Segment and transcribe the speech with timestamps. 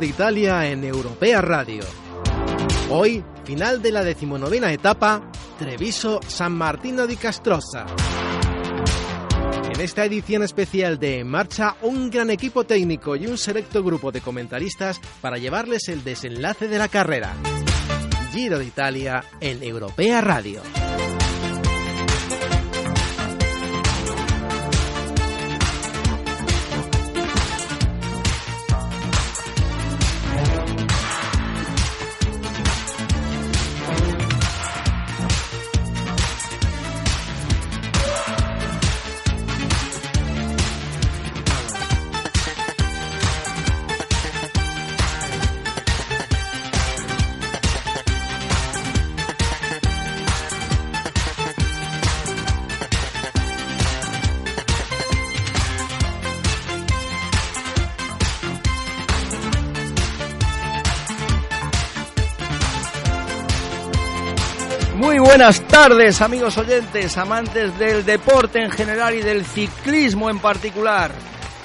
[0.00, 1.84] de Italia en Europea Radio.
[2.88, 7.84] Hoy, final de la decimonovena etapa, Treviso-San Martino di Castrosa.
[9.72, 14.10] En esta edición especial de En Marcha, un gran equipo técnico y un selecto grupo
[14.10, 17.34] de comentaristas para llevarles el desenlace de la carrera.
[18.32, 20.62] Giro de Italia en Europea Radio.
[65.40, 71.12] Buenas tardes, amigos oyentes, amantes del deporte en general y del ciclismo en particular.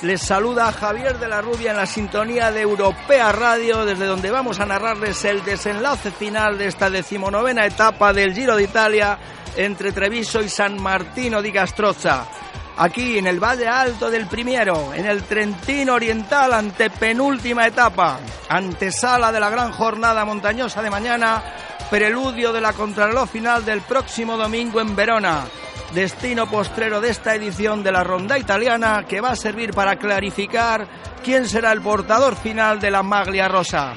[0.01, 4.61] Les saluda Javier de la Rubia en la sintonía de Europea Radio, desde donde vamos
[4.61, 9.17] a narrarles el desenlace final de esta decimonovena etapa del Giro de Italia
[9.57, 12.27] entre Treviso y San Martino di Castroza.
[12.77, 19.33] Aquí en el Valle Alto del Primiero, en el Trentino Oriental, ante penúltima etapa, antesala
[19.33, 21.43] de la gran jornada montañosa de mañana
[21.89, 25.45] preludio de la contrarreloj final del próximo domingo en Verona.
[25.93, 30.87] Destino postrero de esta edición de la ronda italiana que va a servir para clarificar
[31.23, 33.93] quién será el portador final de la maglia rosa.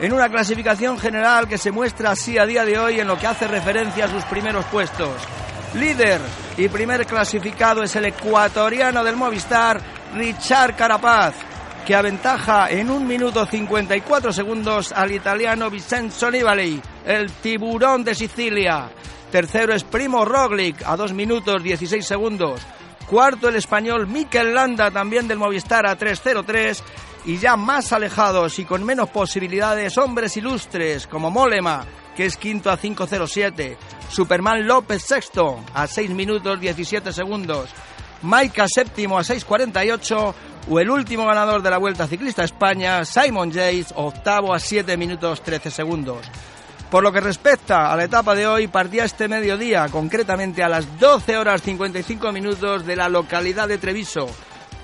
[0.00, 3.26] En una clasificación general que se muestra así a día de hoy en lo que
[3.26, 5.10] hace referencia a sus primeros puestos.
[5.74, 6.20] Líder
[6.56, 9.80] y primer clasificado es el ecuatoriano del Movistar,
[10.14, 11.34] Richard Carapaz,
[11.86, 18.90] que aventaja en un minuto 54 segundos al italiano Vincenzo Nibali, el tiburón de Sicilia.
[19.32, 22.60] Tercero es Primo Roglic a 2 minutos 16 segundos.
[23.06, 26.82] Cuarto el español Mikel Landa, también del Movistar a 3.03.
[27.24, 32.70] Y ya más alejados y con menos posibilidades, hombres ilustres como Molema, que es quinto
[32.70, 33.76] a 5.07.
[34.10, 37.70] Superman López sexto a 6 minutos 17 segundos.
[38.20, 40.34] Maika séptimo a 6.48
[40.68, 44.96] o el último ganador de la Vuelta Ciclista a España, Simon Yates, octavo a 7
[44.98, 46.26] minutos 13 segundos.
[46.90, 50.98] Por lo que respecta a la etapa de hoy, partía este mediodía, concretamente a las
[50.98, 54.26] 12 horas 55 minutos de la localidad de Treviso.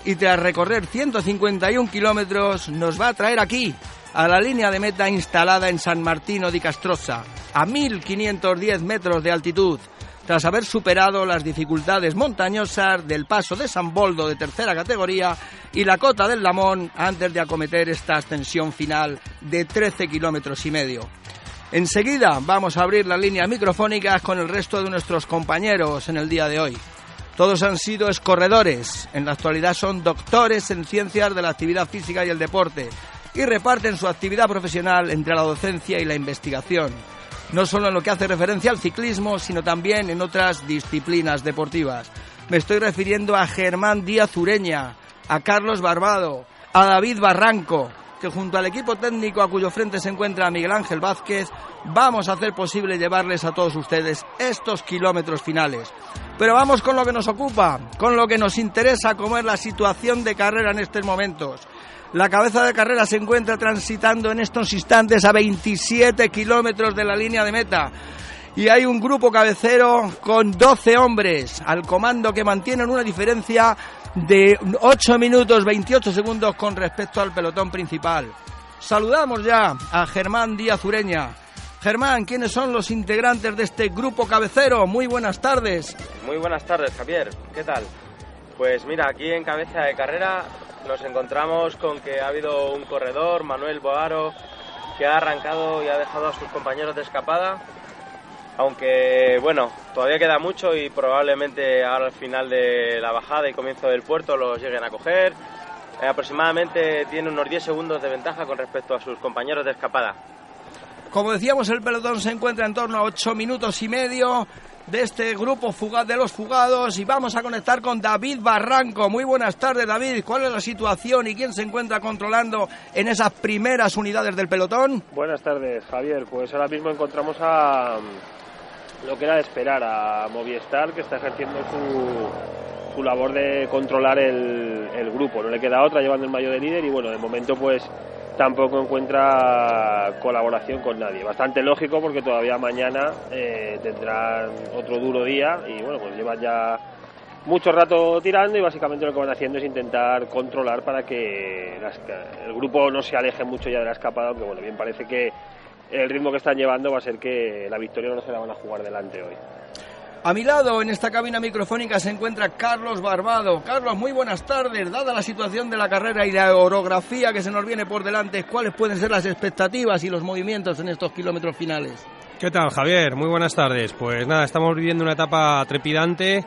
[0.05, 3.75] Y tras recorrer 151 kilómetros, nos va a traer aquí,
[4.13, 9.33] a la línea de meta instalada en San Martino di Castrosa, a 1510 metros de
[9.33, 9.81] altitud
[10.27, 15.37] tras haber superado las dificultades montañosas del paso de San Boldo de tercera categoría
[15.73, 20.71] y la cota del Lamón antes de acometer esta ascensión final de 13 kilómetros y
[20.71, 21.09] medio.
[21.75, 26.29] Enseguida vamos a abrir las líneas microfónicas con el resto de nuestros compañeros en el
[26.29, 26.79] día de hoy.
[27.37, 32.25] Todos han sido escorredores, en la actualidad son doctores en ciencias de la actividad física
[32.25, 32.89] y el deporte
[33.35, 36.93] y reparten su actividad profesional entre la docencia y la investigación
[37.53, 42.11] no solo en lo que hace referencia al ciclismo, sino también en otras disciplinas deportivas.
[42.49, 44.97] Me estoy refiriendo a Germán Díaz Ureña,
[45.29, 50.09] a Carlos Barbado, a David Barranco, que junto al equipo técnico a cuyo frente se
[50.09, 51.49] encuentra Miguel Ángel Vázquez,
[51.85, 55.93] vamos a hacer posible llevarles a todos ustedes estos kilómetros finales.
[56.39, 59.57] Pero vamos con lo que nos ocupa, con lo que nos interesa, como es la
[59.57, 61.61] situación de carrera en estos momentos.
[62.15, 67.17] La cabeza de carrera se encuentra transitando en estos instantes a 27 kilómetros de la
[67.17, 67.91] línea de meta.
[68.57, 73.77] Y hay un grupo cabecero con 12 hombres al comando que mantienen una diferencia
[74.15, 78.33] de 8 minutos 28 segundos con respecto al pelotón principal.
[78.79, 81.31] Saludamos ya a Germán Díaz Ureña.
[81.83, 84.87] Germán, ¿quiénes son los integrantes de este grupo cabecero?
[84.87, 85.97] Muy buenas tardes.
[86.25, 87.31] Muy buenas tardes, Javier.
[87.53, 87.83] ¿Qué tal?
[88.57, 90.45] Pues mira, aquí en cabeza de carrera
[90.87, 94.33] nos encontramos con que ha habido un corredor, Manuel Boaro,
[94.97, 97.61] que ha arrancado y ha dejado a sus compañeros de escapada.
[98.57, 103.89] Aunque bueno, todavía queda mucho y probablemente ahora al final de la bajada y comienzo
[103.89, 105.33] del puerto los lleguen a coger.
[106.03, 110.15] Eh, aproximadamente tiene unos 10 segundos de ventaja con respecto a sus compañeros de escapada.
[111.11, 114.47] Como decíamos, el pelotón se encuentra en torno a 8 minutos y medio
[114.87, 119.09] de este grupo fugaz de los fugados y vamos a conectar con David Barranco.
[119.09, 120.25] Muy buenas tardes, David.
[120.25, 125.03] ¿Cuál es la situación y quién se encuentra controlando en esas primeras unidades del pelotón?
[125.13, 126.27] Buenas tardes, Javier.
[126.29, 127.99] Pues ahora mismo encontramos a
[129.07, 134.19] lo que era de esperar a Movistar, que está ejerciendo su, su labor de controlar
[134.19, 135.43] el, grupo.
[135.43, 137.89] No le queda otra, llevando el mayo de líder y bueno, de momento pues
[138.37, 141.23] tampoco encuentra colaboración con nadie.
[141.23, 146.79] Bastante lógico porque todavía mañana eh, tendrán otro duro día y bueno, pues llevan ya
[147.47, 152.55] mucho rato tirando y básicamente lo que van haciendo es intentar controlar para que el
[152.55, 155.31] grupo no se aleje mucho ya de la escapada, aunque bueno, bien parece que
[155.95, 158.51] el ritmo que están llevando va a ser que la victoria no se la van
[158.51, 159.35] a jugar delante hoy.
[160.25, 163.63] A mi lado, en esta cabina microfónica, se encuentra Carlos Barbado.
[163.63, 164.91] Carlos, muy buenas tardes.
[164.91, 168.45] Dada la situación de la carrera y la orografía que se nos viene por delante,
[168.45, 172.05] ¿cuáles pueden ser las expectativas y los movimientos en estos kilómetros finales?
[172.41, 173.15] ¿Qué tal, Javier?
[173.15, 173.93] Muy buenas tardes.
[173.93, 176.43] Pues nada, estamos viviendo una etapa trepidante.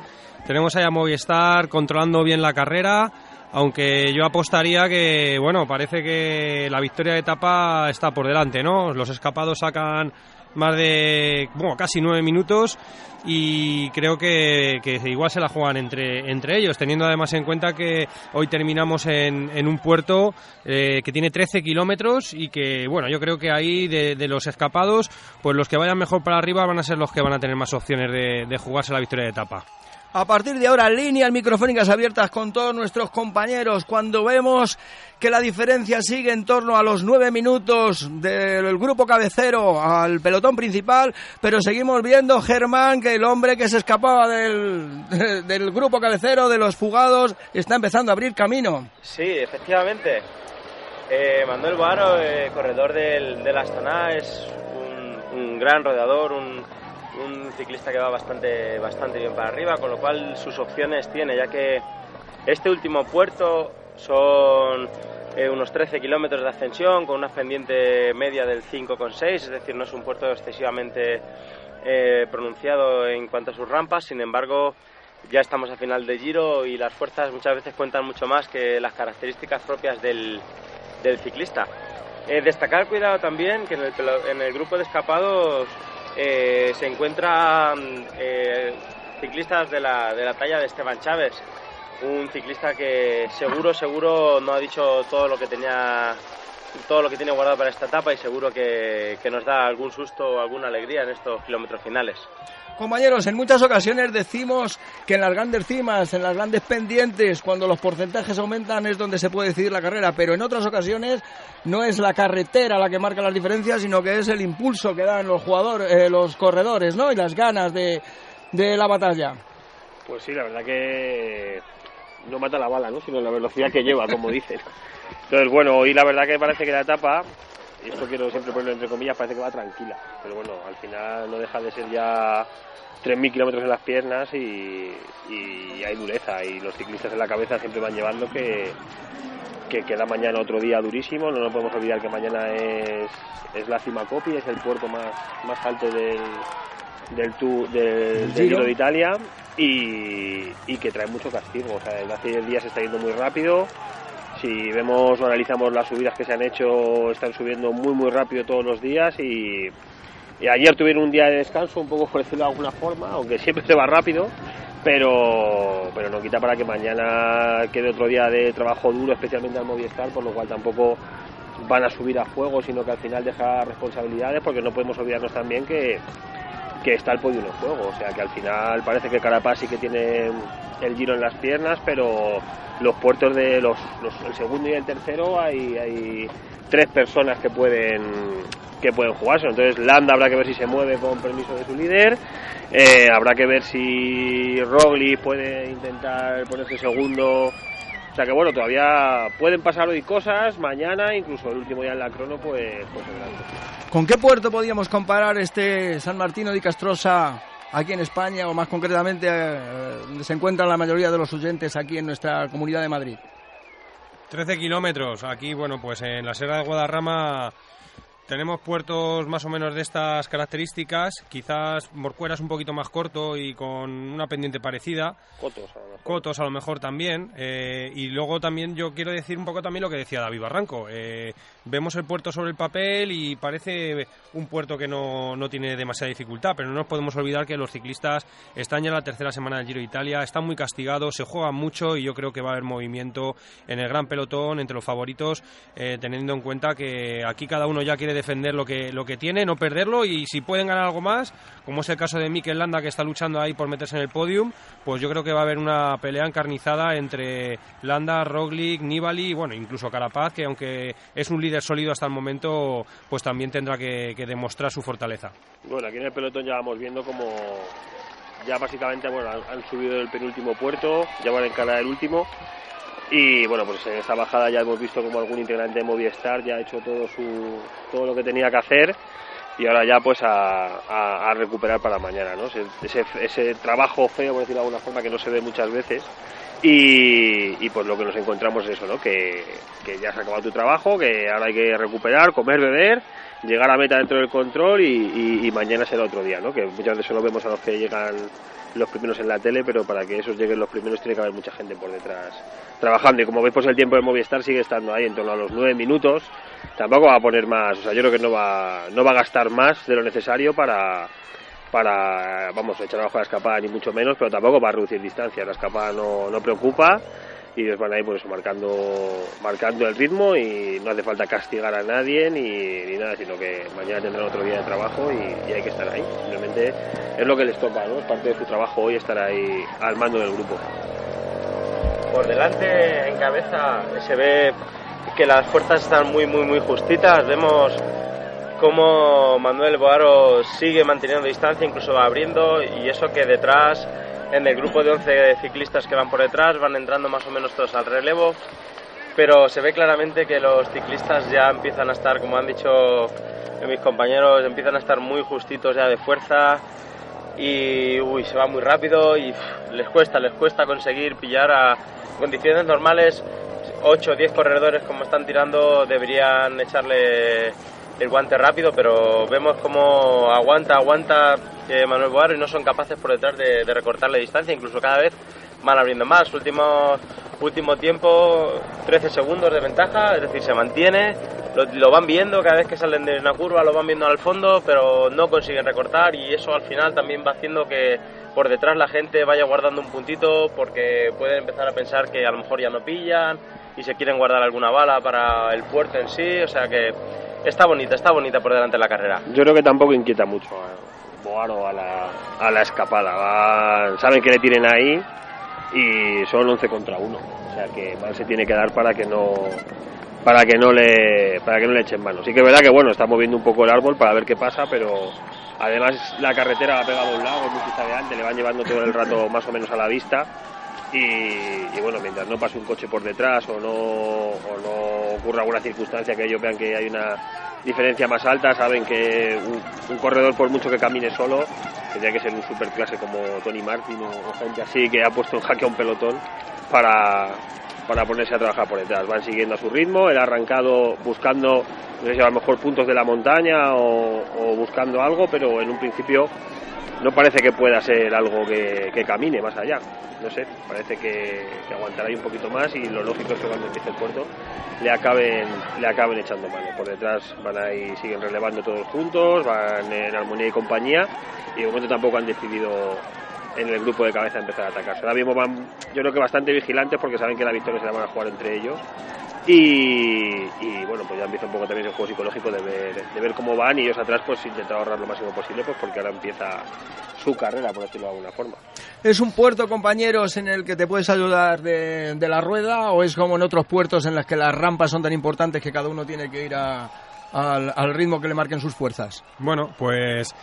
[0.45, 3.11] Tenemos ahí a Movistar controlando bien la carrera
[3.51, 8.93] aunque yo apostaría que, bueno, parece que la victoria de etapa está por delante, ¿no?
[8.93, 10.11] Los escapados sacan
[10.55, 12.77] más de, bueno, casi nueve minutos
[13.25, 18.07] y creo que, igual se la juegan entre, entre ellos, teniendo además en cuenta que
[18.33, 20.33] hoy terminamos en, en un puerto
[20.65, 25.09] eh, que tiene 13 kilómetros y que, bueno, yo creo que ahí de, los escapados,
[25.41, 27.55] pues los que vayan mejor para arriba van a ser los que van a tener
[27.55, 29.65] más opciones de, de jugarse la victoria de etapa.
[30.13, 33.83] A partir de ahora, líneas microfónicas abiertas con todos nuestros compañeros.
[33.85, 34.79] Cuando vemos
[35.19, 40.55] que la diferencia sigue en torno a los nueve minutos del grupo cabecero al pelotón
[40.55, 45.07] principal, pero seguimos viendo Germán que el hombre que se escapaba del,
[45.45, 48.87] del grupo cabecero, de los fugados, está empezando a abrir camino.
[49.01, 50.21] Sí, efectivamente.
[51.09, 56.63] Eh, Manuel Boaro, eh, corredor del, del Astana, es un, un gran rodeador, un
[57.17, 61.35] un ciclista que va bastante, bastante bien para arriba, con lo cual sus opciones tiene,
[61.35, 61.81] ya que
[62.45, 64.87] este último puerto son
[65.35, 69.83] eh, unos 13 kilómetros de ascensión con una pendiente media del 5,6, es decir, no
[69.83, 71.21] es un puerto excesivamente
[71.85, 74.73] eh, pronunciado en cuanto a sus rampas, sin embargo,
[75.31, 78.79] ya estamos a final de giro y las fuerzas muchas veces cuentan mucho más que
[78.79, 80.39] las características propias del,
[81.03, 81.65] del ciclista.
[82.27, 83.93] Eh, destacar cuidado también que en el,
[84.29, 85.67] en el grupo de escapados
[86.17, 88.73] eh, se encuentran eh,
[89.21, 91.33] ciclistas de la, de la talla de Esteban Chávez,
[92.01, 96.15] un ciclista que seguro, seguro no ha dicho todo lo que tenía
[96.87, 99.91] todo lo que tiene guardado para esta etapa y seguro que, que nos da algún
[99.91, 102.17] susto o alguna alegría en estos kilómetros finales.
[102.77, 107.67] Compañeros, en muchas ocasiones decimos que en las grandes cimas, en las grandes pendientes, cuando
[107.67, 111.23] los porcentajes aumentan es donde se puede decidir la carrera, pero en otras ocasiones
[111.65, 115.03] no es la carretera la que marca las diferencias, sino que es el impulso que
[115.03, 117.11] dan los jugadores, eh, los corredores, ¿no?
[117.11, 117.99] Y las ganas de,
[118.51, 119.33] de la batalla.
[120.05, 121.59] Pues sí, la verdad que
[122.29, 123.01] no mata la bala, ¿no?
[123.01, 124.59] Sino la velocidad que lleva, como dicen.
[125.23, 127.23] Entonces, bueno, y la verdad que parece que la etapa
[127.83, 131.37] esto quiero siempre ponerlo entre comillas, parece que va tranquila, pero bueno, al final no
[131.37, 132.45] deja de ser ya
[133.03, 134.93] 3.000 kilómetros en las piernas y,
[135.85, 136.43] hay dureza.
[136.43, 138.71] Y los ciclistas en la cabeza siempre van llevando que,
[139.69, 143.09] que queda mañana otro día durísimo, no nos podemos olvidar que mañana es,
[143.53, 145.11] es la cima Copi, es el puerto más,
[145.45, 146.19] más alto del,
[147.15, 148.63] del, tour, del, Giro.
[148.63, 149.17] De Italia.
[149.59, 153.11] Y, y, que trae mucho castigo, o sea, desde hace 10 días está yendo muy
[153.11, 153.65] rápido,
[154.37, 158.45] si vemos o analizamos las subidas que se han hecho, están subiendo muy muy rápido
[158.45, 159.69] todos los días y,
[160.39, 163.73] ayer tuvieron un día de descanso, un poco por de alguna forma, aunque siempre se
[163.73, 164.27] va rápido,
[164.83, 169.65] pero, pero no quita para que mañana quede otro día de trabajo duro, especialmente al
[169.65, 170.97] Movistar, por lo cual tampoco
[171.67, 175.33] van a subir a fuego, sino que al final deja responsabilidades, porque no podemos olvidarnos
[175.33, 175.99] también que,
[176.83, 179.67] que está el podio en juego, o sea que al final parece que Carapaz sí
[179.67, 180.31] que tiene
[180.81, 182.39] el giro en las piernas, pero
[182.79, 183.77] los puertos de los,
[184.25, 186.27] el segundo y el tercero hay, hay
[186.69, 188.01] tres personas que pueden
[188.81, 189.47] que pueden jugarse.
[189.47, 192.17] Entonces Landa habrá que ver si se mueve con permiso de su líder.
[192.71, 197.51] Eh, habrá que ver si Rogli puede intentar ponerse segundo.
[198.17, 201.99] O sea que bueno, todavía pueden pasar hoy cosas, mañana, incluso el último día en
[201.99, 203.05] la crono, pues, pues
[203.91, 207.39] ¿Con qué puerto podríamos comparar este San Martino de Castrosa
[207.71, 209.59] aquí en España o más concretamente eh,
[210.07, 213.17] donde se encuentran la mayoría de los oyentes aquí en nuestra comunidad de Madrid?
[214.29, 215.23] 13 kilómetros.
[215.23, 217.53] Aquí, bueno, pues en la Sierra de Guadarrama
[218.27, 223.37] tenemos puertos más o menos de estas características, quizás Morcuera es un poquito más corto
[223.37, 225.15] y con una pendiente parecida.
[225.39, 226.03] Cotos a lo mejor.
[226.03, 227.31] Cotos a lo mejor también.
[227.37, 230.87] Eh, y luego también yo quiero decir un poco también lo que decía David Barranco.
[230.89, 231.33] Eh,
[231.65, 236.09] vemos el puerto sobre el papel y parece un puerto que no, no, tiene demasiada
[236.09, 239.57] dificultad, pero no nos podemos olvidar que los ciclistas están ya en la tercera semana
[239.57, 242.49] del Giro de Italia, están muy castigados, se juegan mucho y yo creo que va
[242.49, 243.35] a haber movimiento
[243.67, 245.43] en el gran pelotón entre los favoritos,
[245.75, 249.17] eh, teniendo en cuenta que aquí cada uno ya quiere defender lo que, lo que
[249.17, 251.33] tiene, no perderlo y si pueden ganar algo más,
[251.65, 254.09] como es el caso de Mikel Landa que está luchando ahí por meterse en el
[254.09, 254.51] podium,
[254.83, 259.33] pues yo creo que va a haber una pelea encarnizada entre Landa, Roglic, Nibali y
[259.33, 263.77] bueno, incluso Carapaz, que aunque es un líder sólido hasta el momento, pues también tendrá
[263.77, 265.31] que, demostrar su fortaleza.
[265.63, 267.33] Bueno, aquí en el pelotón ya vamos viendo como
[268.45, 272.27] ya básicamente bueno, han, subido el penúltimo puerto, ya van a encarar el último
[273.09, 276.55] y bueno, pues en esta bajada ya hemos visto como algún integrante de Movistar ya
[276.55, 277.57] ha hecho todo, su,
[277.91, 278.95] todo lo que tenía que hacer
[279.57, 282.45] y ahora ya pues a, recuperar para mañana, ¿no?
[282.45, 286.03] Ese, ese, trabajo feo, por decirlo de alguna forma, que no se ve muchas veces.
[286.61, 288.99] Y, pues lo que nos encontramos es eso, ¿no?
[288.99, 289.43] Que,
[289.85, 293.01] que ya se ha acabado tu trabajo, que ahora hay que recuperar, comer, beber,
[293.43, 296.51] llegar a meta dentro del control y, y, mañana será otro día, ¿no?
[296.51, 298.15] Que muchas veces lo vemos a los que llegan
[298.75, 301.33] los primeros en la tele, pero para que esos lleguen los primeros tiene que haber
[301.33, 302.33] mucha gente por detrás
[302.79, 303.21] trabajando.
[303.21, 305.51] Y como veis, pues el tiempo de Movistar sigue estando ahí en torno a los
[305.51, 306.23] nueve minutos.
[306.77, 309.15] Tampoco va a poner más, o sea, yo creo que no va, no va a
[309.15, 311.07] gastar más de lo necesario para,
[311.71, 315.43] para vamos, echar abajo la escapada ni mucho menos, pero tampoco va a reducir distancia.
[315.45, 317.01] La escapada no, no preocupa
[317.57, 321.73] y ellos van ahí por eso marcando marcando el ritmo y no hace falta castigar
[321.73, 325.69] a nadie ni, nada sino que mañana tendrán otro día de trabajo y, hay que
[325.69, 326.71] estar ahí simplemente
[327.17, 329.95] es lo que les toca no es parte de su trabajo hoy estar ahí al
[329.95, 330.55] mando del grupo
[332.13, 334.53] por delante en cabeza se ve
[335.15, 337.25] que las fuerzas están muy muy muy justitas.
[337.27, 337.73] Vemos
[338.59, 343.87] cómo Manuel Boaro sigue manteniendo distancia incluso va abriendo y eso que detrás
[344.31, 347.53] en el grupo de 11 ciclistas que van por detrás, van entrando más o menos
[347.53, 348.33] todos al relevo,
[349.15, 353.07] pero se ve claramente que los ciclistas ya empiezan a estar, como han dicho
[353.67, 356.59] mis compañeros, empiezan a estar muy justitos ya de fuerza
[357.37, 359.33] y uy, se va muy rápido y
[359.71, 361.77] les cuesta, les cuesta conseguir pillar a
[362.19, 363.23] condiciones normales.
[363.83, 367.49] 8 o 10 corredores como están tirando deberían echarle
[367.99, 371.35] el guante rápido, pero vemos cómo aguanta, aguanta
[371.69, 374.99] eh, Manuel Boaro y no son capaces por detrás de, de, recortarle distancia, incluso cada
[374.99, 375.13] vez
[375.67, 376.33] van abriendo más.
[376.33, 376.95] Último,
[377.41, 378.53] último tiempo,
[378.87, 381.15] 13 segundos de ventaja, es decir, se mantiene,
[381.73, 384.63] lo, van viendo cada vez que salen de una curva, lo van viendo al fondo,
[384.65, 387.99] pero no consiguen recortar y eso al final también va haciendo que
[388.33, 392.31] por detrás la gente vaya guardando un puntito porque pueden empezar a pensar que a
[392.31, 393.37] lo mejor ya no pillan
[393.75, 396.93] y se quieren guardar alguna bala para el puerto en sí, o sea que
[397.43, 399.21] está bonita, está bonita por delante de la carrera.
[399.33, 402.09] Yo creo que tampoco inquieta mucho a Boaro a la,
[402.39, 403.97] a la escapada.
[403.97, 405.03] saben que le tienen ahí
[405.73, 407.17] y son 11 contra 1.
[407.17, 409.33] O sea que mal se tiene que dar para que no
[410.23, 412.23] para que no le para que no le echen mano.
[412.23, 414.35] Sí que es verdad que bueno, está moviendo un poco el árbol para ver qué
[414.35, 415.11] pasa, pero
[415.59, 418.93] además la carretera ha pegado a un lado, muy adelante, le van llevando todo el
[418.93, 420.25] rato más o menos a la vista
[420.93, 426.15] y, bueno, mientras no pase un coche por detrás o no, o ocurra alguna circunstancia
[426.15, 427.15] que ellos vean que hay una
[427.63, 429.37] diferencia más alta, saben que
[429.89, 431.43] un, corredor por mucho que camine solo,
[431.91, 435.41] tendría que ser un superclase como Tony Martin o, gente así que ha puesto en
[435.41, 436.17] jaque a un pelotón
[436.71, 437.31] para,
[437.87, 439.05] para ponerse a trabajar por detrás.
[439.05, 441.65] Van siguiendo a su ritmo, él ha arrancado buscando,
[442.01, 445.61] no sé si a lo mejor puntos de la montaña o, o buscando algo, pero
[445.61, 446.29] en un principio
[447.01, 449.79] no parece que pueda ser algo que, camine más allá.
[450.21, 453.67] No sé, parece que, aguantará ahí un poquito más y lo lógico es que cuando
[453.67, 454.25] empiece el puerto
[454.81, 455.47] le acaben,
[455.79, 456.67] le acaben echando mano.
[456.75, 461.07] Por detrás van ahí, siguen relevando todos juntos, van en armonía y compañía
[461.55, 462.97] y de momento tampoco han decidido
[463.55, 465.01] en el grupo de cabeza empezar a atacarse.
[465.01, 467.91] Ahora mismo van, yo creo que bastante vigilantes porque saben que la victoria se la
[467.91, 468.79] van a jugar entre ellos
[469.47, 473.33] y, bueno, pues ya empieza un poco también el juego psicológico de ver, de ver
[473.33, 476.63] cómo van y ellos atrás pues intentar ahorrar lo máximo posible pues porque ahora empieza
[477.23, 478.55] su carrera, por decirlo de alguna forma.
[479.03, 483.15] ¿Es un puerto, compañeros, en el que te puedes ayudar de, la rueda o es
[483.15, 486.05] como en otros puertos en los que las rampas son tan importantes que cada uno
[486.05, 489.23] tiene que ir al ritmo que le marquen sus fuerzas?
[489.39, 490.33] Bueno, pues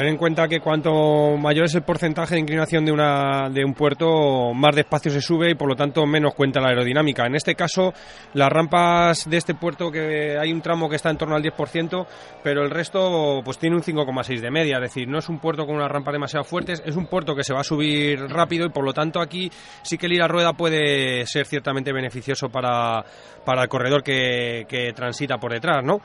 [0.00, 3.74] Ten en cuenta que cuanto mayor es el porcentaje de inclinación de, una, de un
[3.74, 7.26] puerto, más despacio se sube y por lo tanto menos cuenta la aerodinámica.
[7.26, 7.92] En este caso,
[8.32, 12.06] las rampas de este puerto, que hay un tramo que está en torno al 10%,
[12.42, 14.76] pero el resto pues tiene un 5,6 de media.
[14.76, 17.44] Es decir, no es un puerto con una rampa demasiado fuertes, es un puerto que
[17.44, 19.50] se va a subir rápido y por lo tanto aquí
[19.82, 23.04] sí que el ir a rueda puede ser ciertamente beneficioso para,
[23.44, 26.00] para el corredor que, que transita por detrás, ¿no?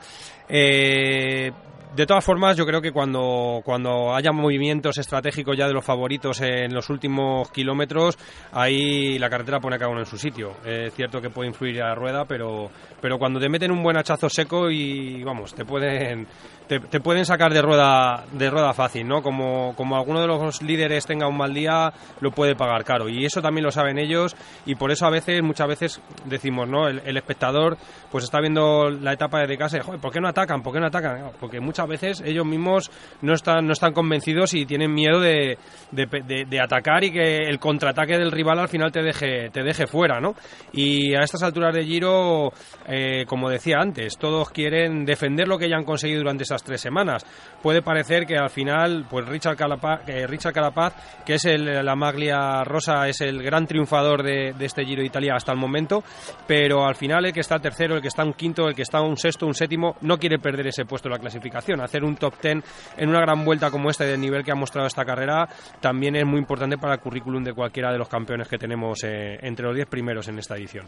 [0.50, 1.50] Eh,
[1.96, 6.42] De todas formas, yo creo que cuando, cuando haya movimientos estratégicos ya de los favoritos
[6.42, 8.18] en los últimos kilómetros,
[8.52, 10.58] ahí la carretera pone a cada uno en su sitio.
[10.62, 12.70] Es cierto que puede influir a la rueda, pero,
[13.06, 16.26] pero cuando te meten un buen hachazo seco y vamos, te pueden
[16.66, 19.22] te, pueden sacar de rueda de rueda fácil, ¿no?
[19.22, 23.08] Como, como alguno de los líderes tenga un mal día, lo puede pagar caro.
[23.08, 24.34] Y eso también lo saben ellos
[24.64, 26.88] y por eso a veces, muchas veces decimos, ¿no?
[26.88, 27.76] El, espectador
[28.10, 30.62] pues está viendo la etapa de casa Joder, ¿por qué no atacan?
[30.62, 31.30] ¿Por qué no atacan?
[31.38, 32.90] Porque muchas veces ellos mismos
[33.22, 35.58] no están, no están convencidos y tienen miedo de,
[35.92, 40.20] de, atacar y que el contraataque del rival al final te deje, te deje fuera,
[40.20, 40.34] ¿no?
[40.72, 42.52] Y a estas alturas de Giro,
[42.86, 42.95] eh,
[43.26, 47.24] como decía antes, todos quieren defender lo que ya han conseguido durante esa tres semanas.
[47.62, 52.64] Puede parecer que al final, pues Richard Carapaz, Richard Carapaz que es el, la maglia
[52.64, 56.02] rosa, es el gran triunfador de, este Giro de Italia hasta el momento,
[56.46, 59.00] pero al final el que está tercero, el que está un quinto, el que está
[59.00, 61.80] un sexto, un séptimo, no quiere perder ese puesto en la clasificación.
[61.80, 62.62] Hacer un top ten
[62.96, 65.48] en una gran vuelta como este del nivel que ha mostrado esta carrera
[65.80, 69.38] también es muy importante para el currículum de cualquiera de los campeones que tenemos eh,
[69.42, 70.86] entre los diez primeros en esta edición.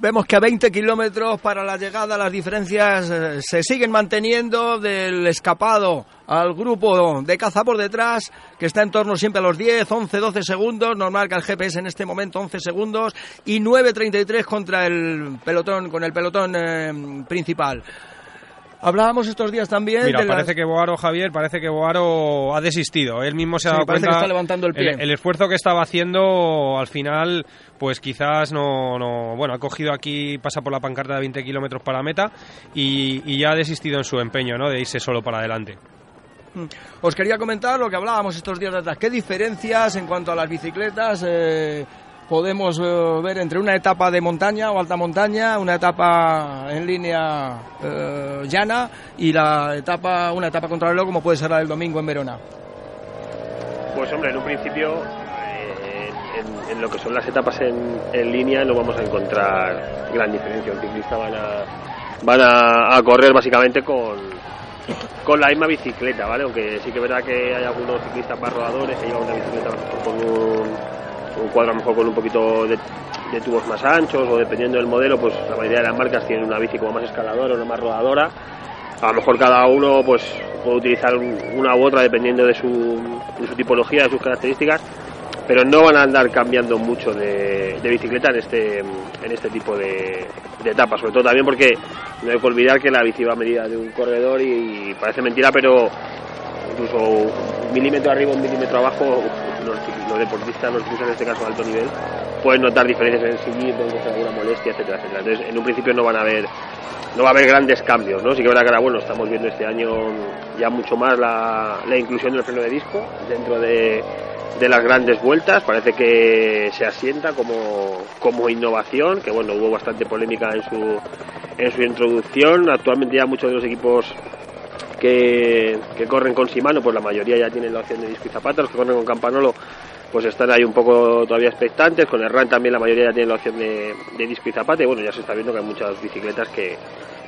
[0.00, 5.26] Vemos que a 20 kilómetros para la llegada las diferencias eh, se siguen manteniendo del
[5.26, 9.90] escapado al grupo de caza por detrás, que está en torno siempre a los 10,
[9.90, 10.96] 11, 12 segundos.
[10.96, 13.12] Normal que el GPS en este momento 11 segundos
[13.44, 17.82] y 9.33 contra el pelotón, con el pelotón eh, principal.
[18.80, 20.04] Hablábamos estos días también.
[20.06, 23.22] Mira, parece que Boaro, Javier, parece que Boaro ha desistido.
[23.22, 24.08] Él mismo se ha dado cuenta.
[24.08, 24.96] Que está levantando el pie.
[24.98, 27.44] El, esfuerzo que estaba haciendo, al final,
[27.76, 29.34] pues quizás no, no.
[29.36, 32.30] Bueno, ha cogido aquí, pasa por la pancarta de 20 kilómetros para la meta
[32.74, 34.70] y, ya ha desistido en su empeño, ¿no?
[34.70, 35.76] De irse solo para adelante.
[36.54, 36.64] Mm.
[37.02, 38.98] Os quería comentar lo que hablábamos estos días de atrás.
[38.98, 41.24] ¿Qué diferencias en cuanto a las bicicletas?
[41.26, 41.84] Eh,
[42.28, 47.58] podemos eh, ver entre una etapa de montaña o alta montaña, una etapa en línea
[47.82, 52.06] eh, llana y la etapa, una etapa contrarreloj como puede ser la del domingo en
[52.06, 52.38] Verona.
[53.96, 56.10] Pues hombre, en un principio, eh,
[56.70, 60.74] en, lo que son las etapas en, línea no vamos a encontrar gran diferencia.
[60.74, 61.64] Los ciclistas van a,
[62.22, 64.18] van a, correr básicamente con,
[65.24, 66.44] con la misma bicicleta, ¿vale?
[66.44, 69.70] Aunque sí que es verdad que hay algunos ciclistas más rodadores que llevan una bicicleta
[70.04, 70.98] con un
[71.36, 72.78] un cuadro a lo mejor con un poquito de,
[73.44, 76.58] tubos más anchos o dependiendo del modelo, pues la mayoría de las marcas tienen una
[76.58, 78.30] bici como más escaladora, una más rodadora.
[79.00, 80.22] A lo mejor cada uno pues
[80.64, 83.00] puede utilizar una u otra dependiendo de su,
[83.56, 84.82] tipología, de sus características,
[85.46, 90.26] pero no van a andar cambiando mucho de, bicicleta en este, en este tipo de,
[90.64, 91.74] etapas, sobre todo también porque
[92.22, 95.22] no hay que olvidar que la bici va a medida de un corredor y, parece
[95.22, 95.88] mentira, pero
[96.72, 99.22] incluso un milímetro arriba, un milímetro abajo
[99.68, 101.88] los, deportistas, los ciclistas en este caso de alto nivel,
[102.42, 105.20] pueden notar diferencias en el seguir, pueden alguna molestia, etcétera, etcétera.
[105.20, 106.44] Entonces, en un principio no van a haber
[107.16, 108.32] no va a haber grandes cambios, ¿no?
[108.34, 109.88] Sí que verdad que ahora, bueno, estamos viendo este año
[110.58, 114.04] ya mucho más la, la inclusión del freno de disco dentro de,
[114.58, 120.04] de las grandes vueltas, parece que se asienta como, como innovación, que bueno, hubo bastante
[120.04, 121.00] polémica en su,
[121.58, 124.06] en su introducción, actualmente ya muchos de los equipos
[124.98, 128.62] que, corren con Shimano, pues la mayoría ya tienen la opción de disco y zapata,
[128.62, 129.54] los que corren con Campanolo
[130.10, 133.28] pues están ahí un poco todavía expectantes, con el RAN también la mayoría ya tienen
[133.28, 136.00] la opción de, disco y zapata, y bueno, ya se está viendo que hay muchas
[136.00, 136.76] bicicletas que,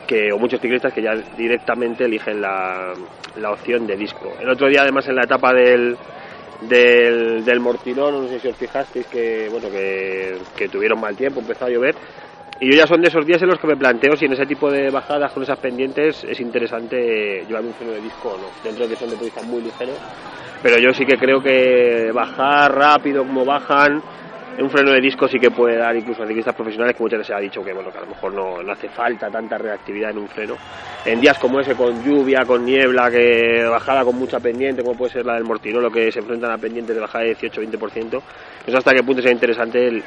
[0.06, 2.94] que o muchos ciclistas que ya directamente eligen la,
[3.36, 4.32] la opción de disco.
[4.40, 5.94] El otro día además en la etapa del,
[6.62, 11.40] del, del Mortirón, no sé si os fijasteis que bueno que, que tuvieron mal tiempo,
[11.40, 11.94] empezó a llover
[12.60, 14.44] y yo ya son de esos días en los que me planteo si en ese
[14.44, 18.48] tipo de bajadas con esas pendientes es interesante llevar un freno de disco o no.
[18.62, 19.96] Dentro de que son deportistas muy ligeros.
[20.62, 24.02] Pero yo sí que creo que bajar rápido como bajan,
[24.58, 27.34] un freno de disco sí que puede dar incluso a ciclistas profesionales muchas veces se
[27.34, 30.18] ha dicho que bueno que a lo mejor no, no, hace falta tanta reactividad en
[30.18, 30.56] un freno
[31.04, 35.12] en días como ese con lluvia con niebla que bajada con mucha pendiente como puede
[35.12, 38.20] ser la del Mortirolo que se enfrentan a pendientes de bajada de 18-20%
[38.66, 40.02] es hasta qué punto sea interesante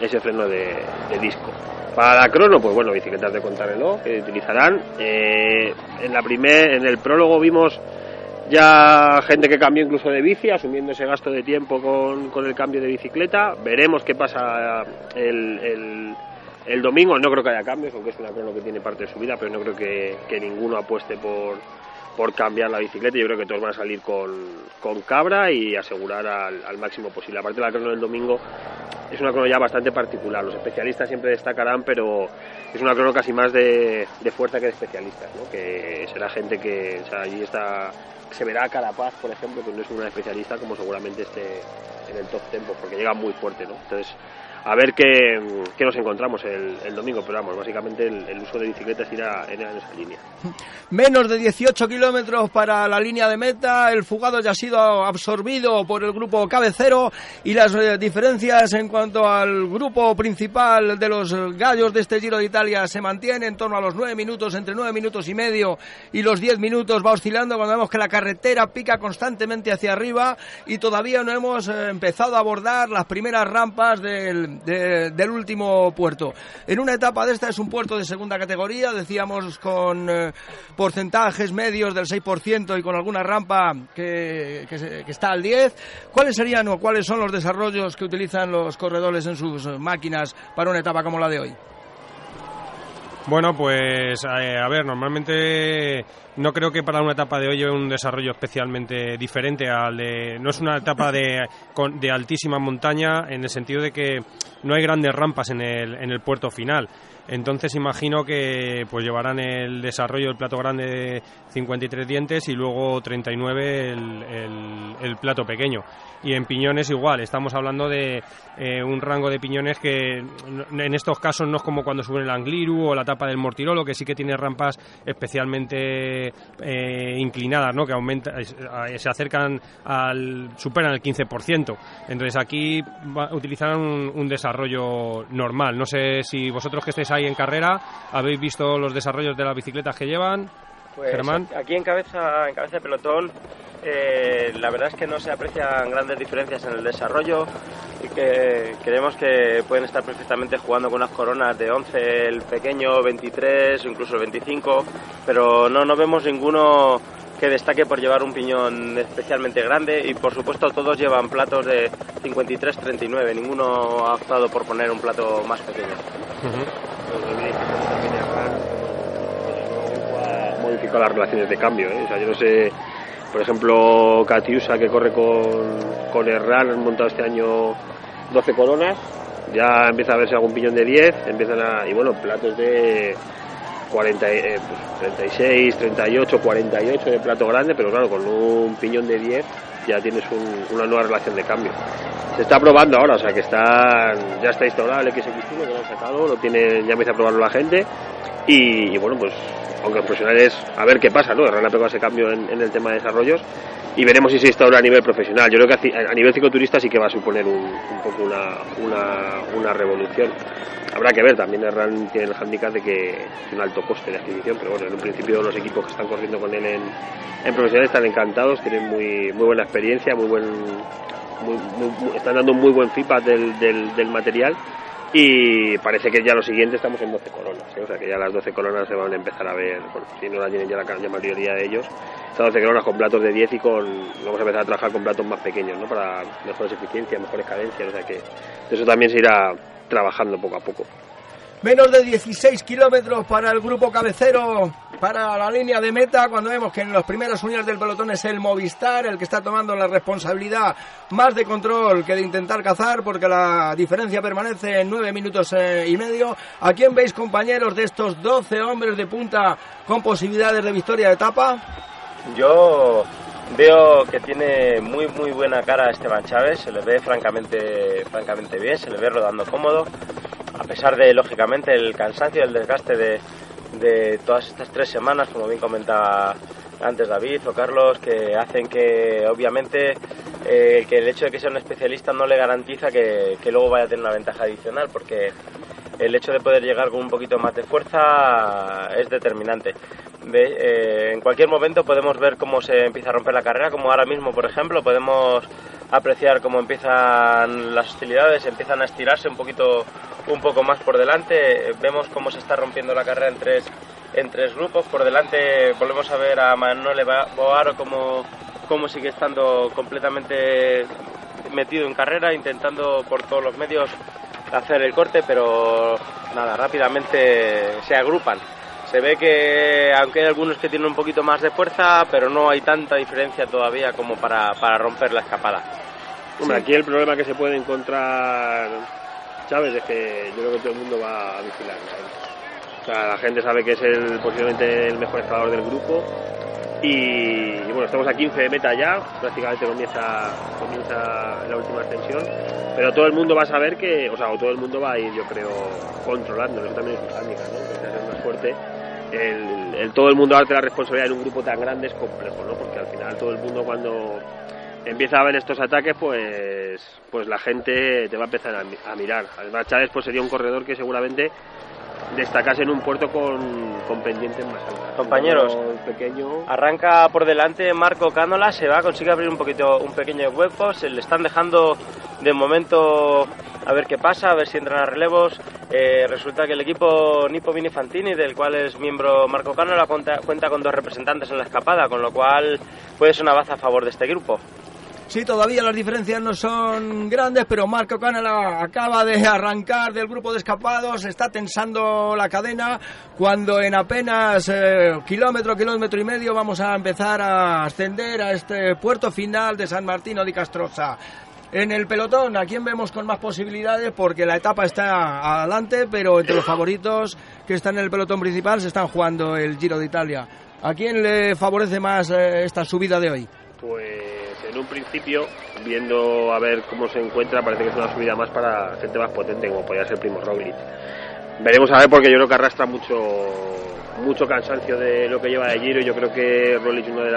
[0.00, 0.76] ese freno de,
[1.20, 1.52] disco.
[1.94, 4.80] Para la crono, pues bueno, bicicletas de contrarreloj que utilizarán.
[4.98, 7.78] Eh, en, la primer, en el prólogo vimos
[8.50, 12.54] ya gente que cambió incluso de bici, asumiendo ese gasto de tiempo con, con el
[12.54, 13.54] cambio de bicicleta.
[13.62, 16.14] Veremos qué pasa el,
[16.66, 17.18] el, domingo.
[17.18, 19.36] No creo que haya cambios, aunque es una crono que tiene parte de su vida,
[19.38, 21.56] pero no creo que, que ninguno apueste por,
[22.16, 23.18] por cambiar la bicicleta.
[23.18, 24.30] Yo creo que todos van a salir con,
[24.80, 27.40] con cabra y asegurar al, máximo posible.
[27.40, 28.38] Aparte la crono del domingo
[29.10, 30.44] es una crono ya bastante particular.
[30.44, 32.28] Los especialistas siempre destacarán, pero
[32.72, 35.50] es una crono casi más de, de fuerza que de especialistas, ¿no?
[35.50, 37.90] que será gente que allí está
[38.30, 41.62] se verá Carapaz, por ejemplo, que no es una especialista como seguramente esté
[42.10, 43.74] en el top tempo, porque llega muy fuerte, ¿no?
[43.74, 44.14] Entonces,
[44.66, 45.38] a ver qué,
[45.78, 49.94] qué nos encontramos el, domingo, pero vamos, básicamente el, uso de bicicletas irá en esa
[49.94, 50.18] línea.
[50.90, 55.84] Menos de 18 kilómetros para la línea de meta, el fugado ya ha sido absorbido
[55.86, 57.12] por el grupo cabecero
[57.44, 62.38] y las eh, diferencias en cuanto al grupo principal de los gallos de este Giro
[62.38, 65.78] de Italia se mantienen en torno a los 9 minutos, entre 9 minutos y medio
[66.12, 70.36] y los 10 minutos va oscilando cuando vemos que la carretera pica constantemente hacia arriba
[70.66, 75.92] y todavía no hemos eh, empezado a abordar las primeras rampas del, de, del último
[75.92, 76.32] puerto.
[76.66, 80.32] En una etapa de esta es un puerto de segunda categoría, decíamos con eh,
[80.76, 86.08] porcentajes medios del 6% y con alguna rampa que, que, está al 10.
[86.12, 90.70] ¿Cuáles serían o cuáles son los desarrollos que utilizan los corredores en sus máquinas para
[90.70, 91.54] una etapa como la de hoy?
[93.28, 96.04] Bueno, pues eh, a ver, normalmente
[96.36, 100.38] no creo que para una etapa de hoy haya un desarrollo especialmente diferente al de.
[100.38, 101.44] No es una etapa de,
[102.00, 104.20] de altísima montaña en el sentido de que
[104.62, 106.88] no hay grandes rampas en el, en el puerto final.
[107.28, 113.00] Entonces imagino que pues llevarán el desarrollo del plato grande de 53 dientes y luego
[113.00, 115.82] 39 el, plato pequeño.
[116.22, 118.22] Y en piñones igual, estamos hablando de
[118.58, 122.30] eh, un rango de piñones que en estos casos no es como cuando suben el
[122.30, 127.86] Angliru o la tapa del Mortirolo, que sí que tiene rampas especialmente eh, inclinadas, ¿no?
[127.86, 131.76] que aumenta, se acercan al, superan el 15%.
[132.08, 132.82] Entonces aquí
[133.32, 135.78] utilizarán un, desarrollo normal.
[135.78, 137.80] No sé si vosotros que estéis ahí en carrera
[138.12, 140.48] habéis visto los desarrollos de las bicicletas que llevan.
[140.94, 141.46] Pues Germán.
[141.54, 143.30] aquí en cabeza, en cabeza de pelotón,
[143.84, 147.46] eh, la verdad es que no se aprecian grandes diferencias en el desarrollo
[148.02, 153.02] y que creemos que pueden estar perfectamente jugando con unas coronas de 11, el pequeño
[153.02, 154.84] 23 o incluso el 25,
[155.26, 156.98] pero no, no vemos ninguno
[157.38, 161.90] que destaque por llevar un piñón especialmente grande y por supuesto todos llevan platos de
[162.22, 165.94] 53-39, ninguno ha optado por poner un plato más pequeño.
[166.42, 166.95] Uh -huh
[170.62, 171.88] modificado las relaciones de cambio.
[171.88, 172.02] ¿eh?
[172.04, 172.72] O sea, yo no sé,
[173.32, 175.78] por ejemplo, Catiusa que corre con,
[176.12, 177.74] con Herrán, han montado este año
[178.32, 178.96] 12 coronas,
[179.54, 183.14] ya empieza a verse algún piñón de 10, empiezan a, y bueno, platos de
[183.90, 184.60] 40, eh,
[185.00, 189.44] pues 36, 38, 48 de plato grande, pero claro, con un piñón de 10
[189.86, 191.72] ya tienes un, una nueva relación de cambio.
[192.36, 195.76] Se está probando ahora, o sea que está, ya está instaurado el XX1 que lo
[195.76, 197.86] han sacado, lo tiene, ya empieza a probarlo la gente
[198.46, 199.32] y, bueno, pues
[199.82, 201.44] aunque los profesionales, a ver qué pasa, ¿no?
[201.44, 203.40] Herrán ha pegado ese cambio en, en, el tema de desarrollos
[203.94, 205.50] y veremos si se instaura a nivel profesional.
[205.50, 207.70] Yo creo que a, a nivel cicloturista sí que va a suponer un,
[208.02, 210.32] poco una, una, revolución.
[210.92, 214.18] Habrá que ver, también Herrán tiene el handicap de que es un alto coste de
[214.18, 216.82] adquisición, pero bueno, en un principio los equipos que están corriendo con él en,
[217.44, 220.44] en profesionales están encantados, tienen muy, muy buena experiencia, muy buen,
[222.14, 223.58] están dando un muy buen feedback del,
[223.94, 224.56] del material
[225.12, 227.82] y parece que ya lo siguiente estamos en 12 coronas, ¿eh?
[227.82, 230.28] o sea que ya las 12 coronas se van a empezar a ver, bueno, si
[230.28, 231.86] no la tienen ya la, la mayoría de ellos,
[232.30, 233.84] estas 12 coronas con platos de 10 y con,
[234.24, 235.86] vamos a empezar a trabajar con platos más pequeños, ¿no?
[235.86, 238.20] Para mejores eficiencias, mejores cadencias, o sea que
[238.70, 239.54] eso también se irá
[239.88, 240.84] trabajando poco a poco.
[241.66, 246.72] Menos de 16 kilómetros para el grupo cabecero, para la línea de meta, cuando vemos
[246.72, 249.88] que en las primeras unidades del pelotón es el Movistar el que está tomando la
[249.88, 250.76] responsabilidad
[251.10, 255.86] más de control que de intentar cazar, porque la diferencia permanece en 9 minutos eh,
[255.88, 256.36] y medio.
[256.60, 261.14] ¿A quién veis, compañeros, de estos 12 hombres de punta con posibilidades de victoria de
[261.14, 261.60] etapa?
[262.36, 263.02] Yo
[263.58, 268.78] veo que tiene muy muy buena cara Esteban Chávez, se le ve francamente, francamente bien,
[268.78, 269.84] se le ve rodando cómodo,
[270.66, 273.20] pesar de lógicamente el cansancio y el desgaste de,
[273.80, 276.34] de todas estas tres semanas, como bien comentaba
[276.80, 279.94] antes David o Carlos, que hacen que obviamente
[280.44, 283.70] eh, que el hecho de que sea un especialista no le garantiza que, que luego
[283.70, 285.32] vaya a tener una ventaja adicional, porque
[285.98, 289.74] el hecho de poder llegar con un poquito más de fuerza es determinante.
[290.24, 293.90] De, eh, en cualquier momento podemos ver cómo se empieza a romper la carrera, como
[293.90, 295.44] ahora mismo, por ejemplo, podemos
[295.90, 299.84] apreciar cómo empiezan las hostilidades, empiezan a estirarse un poquito,
[300.28, 303.64] un poco más por delante, vemos cómo se está rompiendo la carrera en tres,
[304.14, 308.24] en tres grupos, por delante volvemos a ver a Manuel Boaro como,
[308.68, 310.86] como sigue estando completamente
[311.52, 313.88] metido en carrera, intentando por todos los medios
[314.52, 315.96] hacer el corte, pero
[316.34, 318.38] nada, rápidamente se agrupan.
[318.90, 322.48] Se ve que, aunque hay algunos que tienen un poquito más de fuerza, pero no
[322.48, 325.62] hay tanta diferencia todavía como para, para romper la escapada.
[326.40, 326.62] Hombre, sí.
[326.62, 328.68] aquí el problema que se puede encontrar,
[329.48, 331.76] Chávez, es que yo creo que todo el mundo va a vigilar.
[332.82, 336.04] O sea, la gente sabe que es el, posiblemente el mejor escalador del grupo
[336.82, 342.22] Y, bueno, estamos a 15 de meta ya, prácticamente comienza, comienza la última extensión,
[342.76, 344.98] pero todo el mundo va a saber que, o sea, todo el mundo va a
[344.98, 345.50] ir, yo creo,
[346.04, 347.68] controlando, eso también es un ¿no?
[347.68, 348.54] Que ser más fuerte.
[349.12, 352.56] El, todo el mundo darte la responsabilidad en un grupo tan grande es complejo, ¿no?
[352.56, 354.18] Porque al final todo el mundo cuando
[354.84, 359.26] empieza a ver estos ataques, pues, pues la gente te va a empezar a, mirar.
[359.36, 361.30] Además, Chávez pues sería un corredor que seguramente
[362.14, 363.38] destacase en un puerto con,
[363.88, 364.96] con pendientes más altas.
[364.96, 366.44] Compañeros, pequeño.
[366.46, 370.88] arranca por delante Marco Cánola, se va, consigue abrir un poquito un pequeño hueco, se
[370.88, 371.76] le están dejando
[372.20, 373.26] de momento
[373.66, 375.40] a ver qué pasa, a ver si entran a relevos.
[375.70, 380.18] Eh, resulta que el equipo Nipo Mini Fantini, del cual es miembro Marco Cánola, cuenta,
[380.24, 382.60] cuenta con dos representantes en la escapada, con lo cual
[382.96, 384.38] puede ser una baza a favor de este grupo.
[385.08, 390.32] Sí, todavía las diferencias no son grandes, pero Marco Canela acaba de arrancar del grupo
[390.32, 392.80] de escapados, está tensando la cadena,
[393.16, 398.74] cuando en apenas eh, kilómetro, kilómetro y medio vamos a empezar a ascender a este
[398.76, 400.98] puerto final de San Martino de Castrosa.
[401.52, 403.92] En el pelotón, ¿a quién vemos con más posibilidades?
[403.92, 407.16] Porque la etapa está adelante, pero entre los favoritos
[407.46, 410.26] que están en el pelotón principal se están jugando el Giro de Italia.
[410.60, 413.28] ¿A quién le favorece más eh, esta subida de hoy?
[413.60, 414.15] Pues
[414.56, 415.26] en un principio,
[415.64, 419.10] viendo a ver cómo se encuentra, parece que es una subida más para gente más
[419.10, 420.54] potente, como podría ser Primo Roglic.
[421.40, 422.94] Veremos a ver, porque yo creo que arrastra mucho
[424.02, 425.80] mucho cansancio de lo que lleva de Giro.
[425.80, 427.12] Yo creo que Roglic, uno de,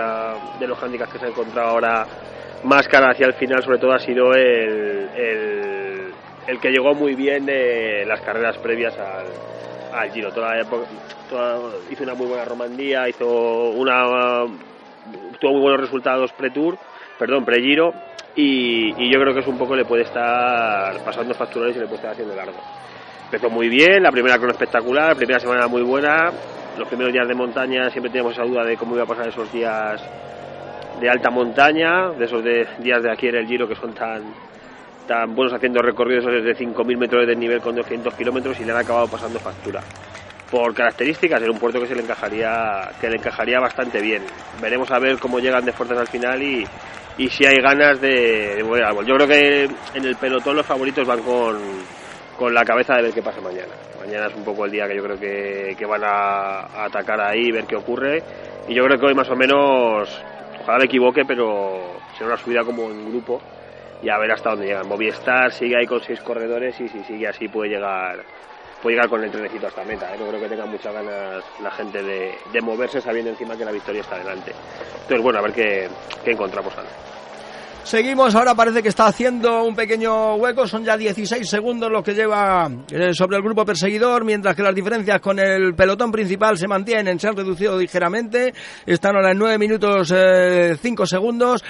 [0.60, 2.06] de los handicaps que se ha encontrado ahora
[2.63, 5.10] más cara hacia el final, sobre todo, ha sido el,
[6.47, 9.28] el, que llegó muy bien de las carreras previas al,
[9.97, 10.32] al Giro.
[10.34, 10.60] Toda,
[11.89, 13.25] hizo una muy buena Romandía, hizo
[13.69, 14.45] una
[15.39, 16.78] tuvo muy buenos resultados pre-tour
[17.19, 17.93] perdón, pre-giro,
[18.34, 21.97] y, yo creo que es un poco le puede estar pasando facturas y le puede
[21.97, 22.58] estar haciendo largo.
[23.25, 26.32] Empezó muy bien, la primera crono espectacular, la primera semana muy buena,
[26.77, 29.51] los primeros días de montaña siempre teníamos esa duda de cómo iba a pasar esos
[29.51, 30.01] días
[31.01, 35.53] de alta montaña, de esos días de aquí en el Giro que son tan, buenos
[35.53, 39.39] haciendo recorridos de 5.000 metros de nivel con 200 kilómetros y le han acabado pasando
[39.39, 39.82] factura
[40.49, 44.23] por características en un puerto que se le encajaría que le encajaría bastante bien.
[44.62, 46.65] Veremos a ver cómo llegan de fuerzas al final y,
[47.17, 49.03] y si hay ganas de, mover algo.
[49.03, 51.57] Yo creo que en el pelotón los favoritos van con,
[52.38, 53.73] con la cabeza de ver qué pasa mañana.
[53.99, 57.51] Mañana es un poco el día que yo creo que, que van a, atacar ahí
[57.51, 58.23] ver qué ocurre.
[58.67, 60.09] Y yo creo que hoy más o menos
[60.62, 63.41] ojalá me equivoque pero será una subida como en grupo
[64.01, 64.88] y a ver hasta dónde llegan.
[64.88, 68.23] Movistar sigue ahí con seis corredores y si sigue así puede llegar
[68.81, 70.13] puede llegar con el trenecito hasta meta.
[70.13, 70.17] ¿eh?
[70.19, 74.01] No creo que tenga muchas ganas la gente de, moverse sabiendo encima que la victoria
[74.01, 74.51] está delante.
[75.01, 75.89] Entonces, bueno, a ver qué,
[76.25, 76.89] encontramos ahora.
[77.83, 82.13] Seguimos, ahora parece que está haciendo un pequeño hueco, son ya 16 segundos los que
[82.13, 86.67] lleva eh, sobre el grupo perseguidor, mientras que las diferencias con el pelotón principal se
[86.67, 88.53] mantienen, se han reducido ligeramente,
[88.85, 91.63] están ahora en 9 minutos 5 eh, segundos.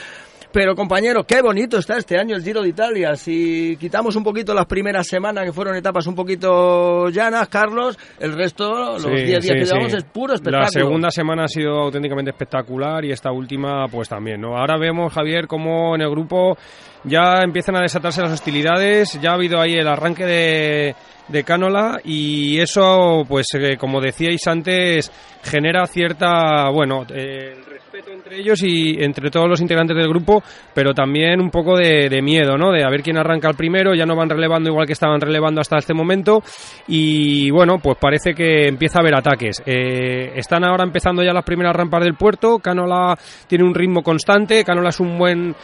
[0.51, 3.15] Pero compañeros, qué bonito está este año el Giro de Italia.
[3.15, 8.33] Si quitamos un poquito las primeras semanas, que fueron etapas un poquito llanas, Carlos, el
[8.33, 10.63] resto, los 10 días que llevamos, es puro espectáculo.
[10.63, 14.41] La segunda semana ha sido auténticamente espectacular y esta última, pues también.
[14.41, 14.57] ¿no?
[14.57, 16.57] Ahora vemos, Javier, cómo en el grupo
[17.03, 19.19] ya empiezan a desatarse las hostilidades.
[19.21, 20.95] Ya ha habido ahí el arranque de
[21.29, 25.11] de Cánola y eso, pues eh, como decíais antes,
[25.43, 30.93] genera cierta, bueno, eh, respeto entre ellos y entre todos los integrantes del grupo, pero
[30.93, 32.71] también un poco de, miedo, ¿no?
[32.71, 35.61] De a ver quién arranca el primero, ya no van relevando igual que estaban relevando
[35.61, 36.41] hasta este momento
[36.87, 39.61] y bueno, pues parece que empieza a haber ataques.
[39.65, 43.15] Eh, están ahora empezando ya las primeras rampas del puerto, Cánola
[43.47, 45.55] tiene un ritmo constante, Cánola es un buen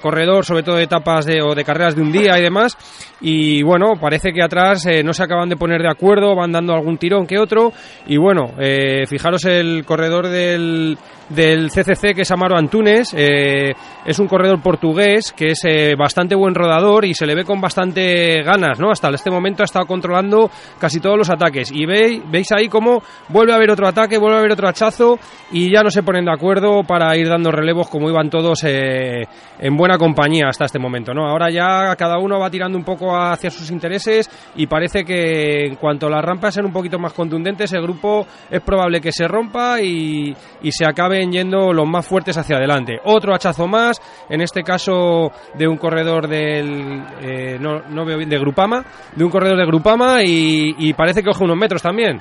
[0.00, 2.76] corredor, sobre todo de etapas de, o de carreras de un día y demás,
[3.20, 6.98] y bueno, parece que atrás no se acaban de poner de acuerdo, van dando algún
[6.98, 7.72] tirón que otro.
[8.06, 13.14] Y bueno, eh, fijaros el corredor del, del CCC, que es Amaro Antunes.
[13.16, 13.72] Eh,
[14.04, 15.62] es un corredor portugués que es
[15.96, 18.90] bastante buen rodador y se le ve con bastante ganas, ¿no?
[18.90, 21.70] Hasta este momento ha estado controlando casi todos los ataques.
[21.72, 25.18] Y veis, veis ahí cómo vuelve a haber otro ataque, vuelve a haber otro hachazo
[25.52, 29.76] y ya no se ponen de acuerdo para ir dando relevos como iban todos en
[29.76, 31.26] buena compañía hasta este momento, ¿no?
[31.26, 35.76] Ahora ya cada uno va tirando un poco hacia sus intereses y parece que en
[35.76, 39.80] cuanto las rampas sean un poquito más contundentes, el grupo es probable que se rompa
[39.80, 40.34] y,
[40.70, 40.84] se
[41.14, 42.98] acaben yendo los más fuertes hacia adelante.
[43.04, 48.28] Otro hachazo más, en este caso de un corredor del eh, no, no veo bien,
[48.28, 52.20] de Grupama, de un corredor de Grupama y, y parece que coge unos metros también.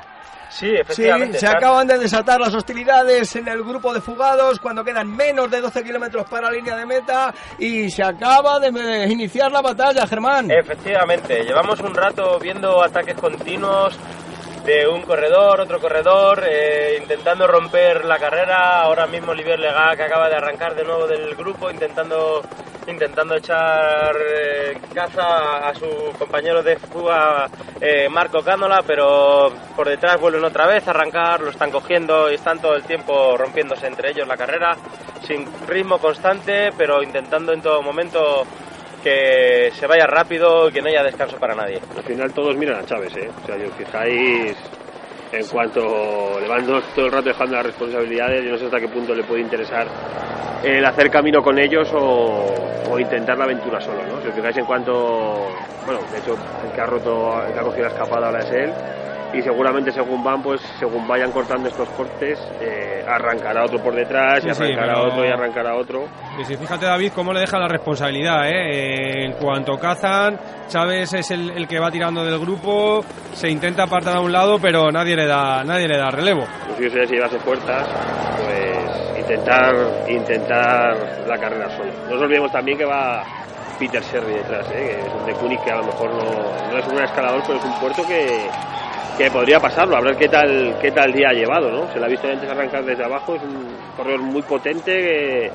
[0.49, 1.39] Sí, efectivamente.
[1.39, 5.60] se acaban de desatar las hostilidades en el grupo de fugados cuando quedan menos de
[5.60, 10.51] 12 kilómetros para la línea de meta y se acaba de iniciar la batalla, Germán.
[10.51, 13.97] Efectivamente, llevamos un rato viendo ataques continuos
[14.65, 18.82] de un corredor, otro corredor, eh, intentando romper la carrera.
[18.82, 22.41] Ahora mismo Olivier Lega, que acaba de arrancar de nuevo del grupo, intentando,
[22.88, 27.49] intentando echar eh, caza a su compañero de fuga
[27.82, 32.36] eh, Marco Cánola, pero por detrás vuelven otra vez a arrancar, lo están cogiendo y
[32.36, 34.78] están todo el tiempo rompiéndose entre ellos la carrera,
[35.28, 38.45] sin ritmo constante, pero intentando en todo momento
[39.03, 41.79] que se vaya rápido y que no haya descanso para nadie.
[41.95, 43.29] Al final todos miran a Chávez, ¿eh?
[43.43, 44.55] O sea, si os fijáis,
[45.31, 48.87] en cuanto le van todo el rato dejando las responsabilidades, yo no sé hasta qué
[48.87, 49.87] punto le puede interesar
[50.63, 52.45] el hacer camino con ellos o,
[52.89, 54.21] o intentar la aventura solo, ¿no?
[54.21, 54.93] Si os fijáis en cuanto,
[55.85, 58.51] bueno, de hecho el que ha roto, el que ha cogido la escapada ahora es
[58.51, 58.73] él,
[59.34, 64.43] y seguramente según van, pues según vayan cortando estos cortes, eh, arrancará otro por detrás,
[64.43, 66.06] Sí, y sí, arrancará pero- otro y arrancará otro.
[66.39, 69.26] Y si fíjate David cómo le deja la responsabilidad, ¿eh?
[69.26, 74.17] En cuanto cazan, Chávez es el, el que va tirando del grupo, se intenta apartar
[74.17, 76.43] a un lado, pero nadie le da, nadie le da relevo.
[76.78, 77.88] Sería si llevase fuerzas,
[78.46, 79.74] pues intentar,
[80.10, 81.91] intentar la carrera solo.
[82.06, 83.24] No nos olvidemos también que va
[83.80, 84.98] Peter Sherry detrás, ¿eh?
[85.02, 87.60] que es un de Kunik que a lo mejor no, no es un escalador, pero
[87.60, 88.48] es un puerto que,
[89.17, 91.91] que podría pasarlo, a ver qué tal, qué tal día ha llevado, ¿no?
[91.91, 95.52] Se le ha visto antes arrancar desde abajo, es un corredor muy potente que,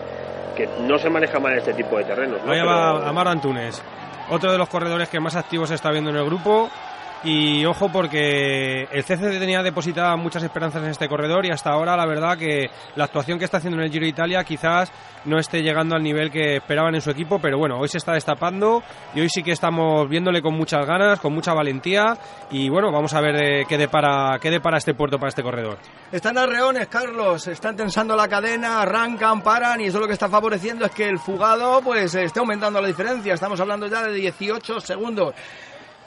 [0.57, 2.41] que no se maneja mal en este tipo de terrenos.
[2.45, 2.53] ¿no?
[2.53, 3.83] Ahí va Amar Antunes,
[4.31, 6.71] otro de los corredores que más activos se está viendo en el grupo.
[7.25, 11.97] Y ojo porque el CCD tenía depositadas muchas esperanzas en este corredor y hasta ahora
[11.97, 14.93] la verdad que la actuación que está haciendo en el Giro de Italia quizás
[15.25, 18.13] no esté llegando al nivel que esperaban en su equipo, pero bueno, hoy se está
[18.13, 22.17] destapando y hoy sí que estamos viéndole con muchas ganas, con mucha valentía
[22.53, 25.79] y bueno, vamos a ver eh, qué depara, qué depara este puerto para este corredor.
[26.13, 30.85] Están arreones, Carlos, están tensando la cadena, arrancan, paran y eso lo que está favoreciendo
[30.85, 33.35] es que el fugado pues esté aumentando la diferencia.
[33.35, 35.35] Estamos hablando ya de 18 segundos.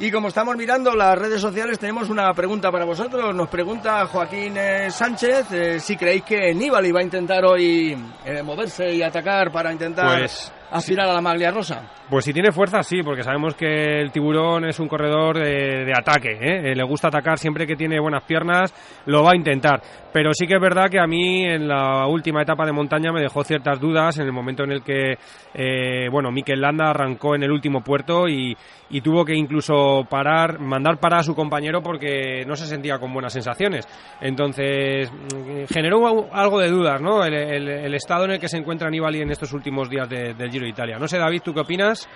[0.02, 3.36] Y como estamos mirando las redes sociales, tenemos una pregunta para vosotros.
[3.36, 8.42] Nos pregunta Joaquín eh, Sánchez eh, si creéis que Nibali va a intentar hoy eh,
[8.42, 11.90] moverse y atacar para intentar Pues, aspirar a la maglia rosa.
[12.10, 15.94] Pues si tiene fuerza, sí, porque sabemos que el tiburón es un corredor de, de
[15.98, 16.32] ataque.
[16.32, 16.72] ¿eh?
[16.72, 18.74] Eh, Le gusta atacar siempre que tiene buenas piernas,
[19.06, 19.82] lo va a intentar.
[20.14, 23.22] Pero sí que es verdad que a mí en la última etapa de montaña me
[23.22, 25.18] dejó ciertas dudas en el momento en el que,
[25.54, 28.56] eh, bueno, Mikel Landa arrancó en el último puerto y,
[28.90, 33.14] y tuvo que incluso parar, mandar parar a su compañero porque no se sentía con
[33.14, 33.88] buenas sensaciones.
[34.20, 37.24] Entonces mm, generó algo de dudas, ¿no?
[37.24, 40.34] El, el- el estado en el que se encuentra Nibali en estos últimos días de-
[40.34, 41.00] del Giro Italia.
[41.00, 42.08] No sé, David, ¿tú qué opinas?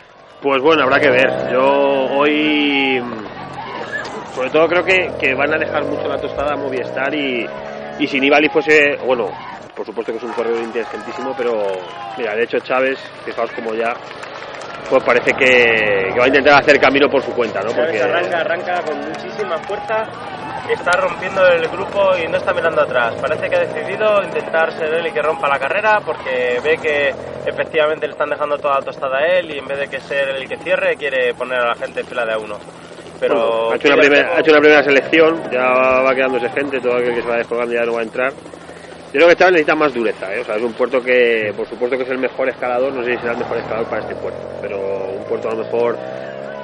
[0.42, 1.52] Pues bueno, habrá que ver.
[1.52, 6.58] Yo hoy, mm, sobre todo creo que, que van a dejar mucho la tostada a
[6.58, 7.46] Movistar y,
[8.00, 9.30] y si Nibali fuese, bueno,
[9.76, 11.54] por supuesto que es un corredor inteligentísimo, pero
[12.18, 13.94] mira, de hecho Chávez, fijaos como ya,
[14.90, 17.72] pues parece que, que va a intentar hacer camino por su cuenta, ¿no?
[17.72, 20.06] Porque arranca, arranca con muchísima fuerza,
[20.70, 23.16] está rompiendo el grupo y no está mirando atrás.
[23.22, 27.14] Parece que ha decidido intentar ser él y que rompa la carrera porque ve que
[27.46, 30.30] efectivamente le están dejando toda la tostada a él y en vez de que ser
[30.30, 32.58] el que cierre quiere poner a la gente en fila de a uno.
[33.20, 35.66] Pero bueno, ha, hecho una primera, ha hecho una primera selección, ya
[36.02, 38.34] va quedándose gente, todo aquel que se va descolgando ya no va a entrar.
[39.16, 40.42] Yo creo que Chávez necesita más dureza, ¿eh?
[40.42, 43.14] o sea, es un puerto que, por supuesto que es el mejor escalador, no sé
[43.14, 44.78] si será el mejor escalador para este puerto, pero
[45.18, 45.98] un puerto a lo mejor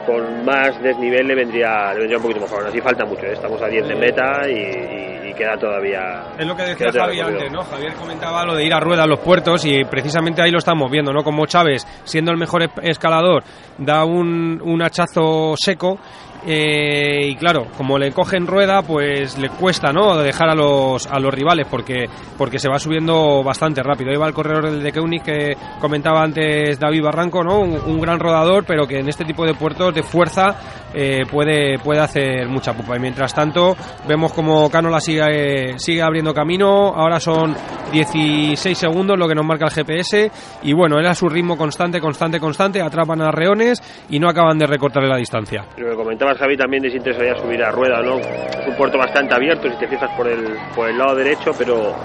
[0.06, 2.68] con más desnivel le vendría, le vendría un poquito mejor.
[2.68, 3.34] Así falta mucho, ¿eh?
[3.34, 6.24] estamos a 10 de meta y, y- y queda todavía...
[6.38, 7.40] Es lo que decía queda todavía Javi recorrido.
[7.40, 7.64] antes, ¿no?
[7.78, 10.92] Javier comentaba lo de ir a rueda a los puertos y precisamente ahí lo estamos
[10.92, 11.24] viendo, ¿no?
[11.24, 13.44] Como Chávez, siendo el mejor es- escalador,
[13.78, 16.00] da un, un hachazo seco
[16.46, 20.18] eh, y claro, como le cogen rueda, pues le cuesta, ¿no?
[20.18, 22.06] Dejar a los, a los rivales porque,
[22.38, 24.10] porque se va subiendo bastante rápido.
[24.10, 27.60] Ahí el corredor del de Keunig que comentaba antes David Barranco, ¿no?
[27.60, 30.56] Un, gran rodador, pero que en este tipo de puertos de fuerza
[30.94, 32.98] eh, puede, puede hacer mucha pupa.
[32.98, 33.76] Y mientras tanto,
[34.08, 36.94] vemos como Canola sigue, sigue abriendo camino.
[36.96, 37.56] Ahora son
[37.92, 40.32] 16 segundos lo que nos marca el GPS.
[40.64, 42.82] Y bueno, era su ritmo constante, constante, constante.
[42.82, 45.66] Atrapan a Reones y no acaban de recortarle la distancia.
[45.78, 45.96] Lo que
[46.38, 48.20] Javi, también les interesaría subir a rueda, ¿no?
[48.20, 51.96] Es un puerto bastante abierto, si te fijas por el, por el lado derecho, pero